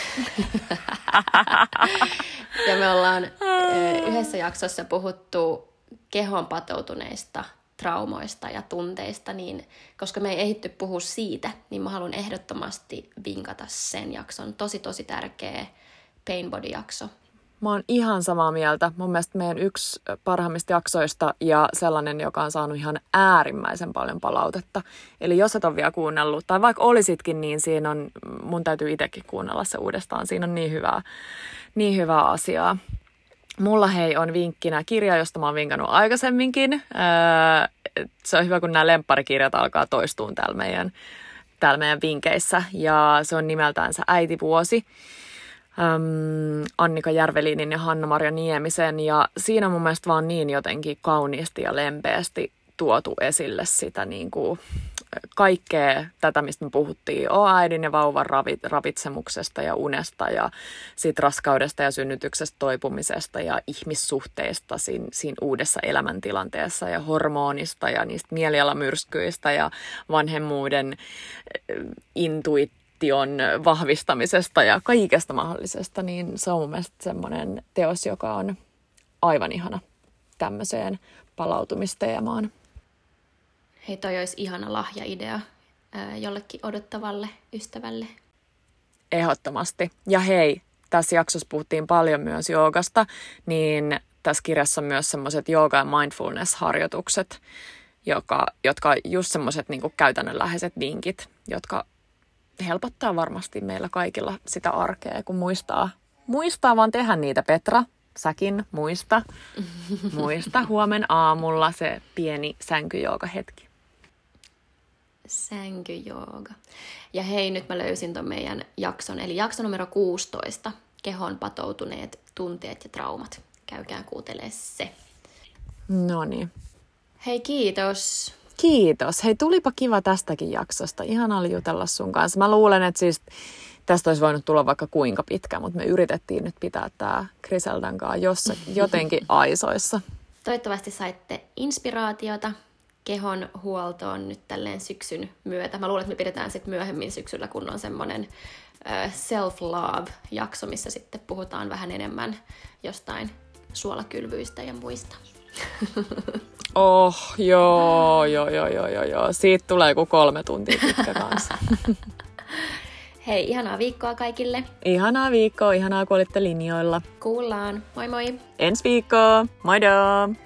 [2.68, 3.30] ja me ollaan
[4.07, 5.72] yhdessä jaksossa puhuttu
[6.11, 7.45] kehon patoutuneista
[7.76, 9.68] traumoista ja tunteista, niin
[9.99, 14.55] koska me ei ehditty puhua siitä, niin mä haluan ehdottomasti vinkata sen jakson.
[14.55, 15.66] Tosi, tosi tärkeä
[16.26, 17.09] Pain Body-jakso.
[17.61, 18.93] Mä oon ihan samaa mieltä.
[18.97, 24.83] Mun mielestä meidän yksi parhaimmista jaksoista ja sellainen, joka on saanut ihan äärimmäisen paljon palautetta.
[25.21, 28.11] Eli jos et ole vielä kuunnellut, tai vaikka olisitkin, niin siinä on,
[28.43, 30.27] mun täytyy itsekin kuunnella se uudestaan.
[30.27, 31.03] Siinä on niin hyvää,
[31.75, 32.77] niin hyvää asiaa.
[33.61, 36.73] Mulla hei on vinkkinä kirja, josta mä oon vinkannut aikaisemminkin.
[36.73, 40.93] Öö, se on hyvä, kun nämä lempparikirjat alkaa toistua täällä meidän,
[41.61, 42.63] täällä meidän vinkeissä.
[42.73, 44.85] Ja se on nimeltään se Äitivuosi.
[45.79, 49.01] Öm, Annika Järvelinin ja Hanna-Maria Niemisen.
[49.01, 54.59] Ja siinä mun mielestä vaan niin jotenkin kauniisti ja lempeästi tuotu esille sitä niin kuin,
[55.37, 60.51] kaikkea tätä, mistä me puhuttiin, o äidin ja vauvan ravit, ravitsemuksesta ja unesta ja
[60.97, 68.29] siitä raskaudesta ja synnytyksestä toipumisesta ja ihmissuhteista siinä, siinä uudessa elämäntilanteessa ja hormonista ja niistä
[68.31, 69.70] mielialamyrskyistä ja
[70.11, 70.97] vanhemmuuden
[71.68, 71.77] eh,
[72.97, 78.57] intuition vahvistamisesta ja kaikesta mahdollisesta, niin se on mun mielestä semmoinen teos, joka on
[79.23, 79.81] aivan ihana
[80.39, 80.99] tämmöiseen
[81.37, 82.53] palautumisteemaan.
[83.89, 85.41] Hei, toi olisi ihana lahjaidea
[86.19, 88.07] jollekin odottavalle ystävälle.
[89.13, 89.91] Ehdottomasti.
[90.09, 93.07] Ja hei, tässä jaksossa puhuttiin paljon myös joogasta,
[93.47, 97.41] niin tässä kirjassa on myös semmoiset jooga- ja mindfulness-harjoitukset,
[98.07, 101.87] joka, jotka on just semmoiset niin käytännönläheiset vinkit, jotka
[102.65, 105.91] helpottaa varmasti meillä kaikilla sitä arkea, kun muistaa,
[106.27, 107.85] muistaa vaan tehdä niitä, Petra.
[108.17, 109.23] Säkin muista,
[110.13, 113.69] muista huomen aamulla se pieni sänkyjooga hetki.
[115.27, 116.53] Sänkyjooga.
[117.13, 122.85] Ja hei, nyt mä löysin ton meidän jakson, eli jakso numero 16, kehon patoutuneet tunteet
[122.85, 123.43] ja traumat.
[123.67, 124.91] Käykää kuuntelee se.
[125.89, 126.51] No niin.
[127.27, 128.35] Hei, kiitos.
[128.57, 129.25] Kiitos.
[129.25, 131.03] Hei, tulipa kiva tästäkin jaksosta.
[131.03, 132.39] Ihan oli jutella sun kanssa.
[132.39, 133.21] Mä luulen, että siis
[133.87, 138.55] tästä olisi voinut tulla vaikka kuinka pitkä, mutta me yritettiin nyt pitää tämä Griseldan kanssa
[138.75, 140.01] jotenkin aisoissa.
[140.45, 142.53] Toivottavasti saitte inspiraatiota
[143.05, 145.79] kehon huoltoon nyt tälleen syksyn myötä.
[145.79, 148.29] Mä luulen, että me pidetään sitten myöhemmin syksyllä, kun on semmoinen
[149.13, 152.37] self-love-jakso, missä sitten puhutaan vähän enemmän
[152.83, 153.31] jostain
[153.73, 155.17] suolakylvyistä ja muista.
[156.79, 159.33] Oh, joo, joo, joo, joo, joo, joo.
[159.33, 161.55] Siitä tulee joku kolme tuntia pitkä kanssa.
[163.27, 164.65] Hei, ihanaa viikkoa kaikille.
[164.85, 167.03] Ihanaa viikkoa, ihanaa kun olitte linjoilla.
[167.21, 167.83] Kuullaan.
[167.95, 168.35] Moi moi.
[168.59, 169.47] Ensi viikkoa.
[169.63, 170.46] Moido!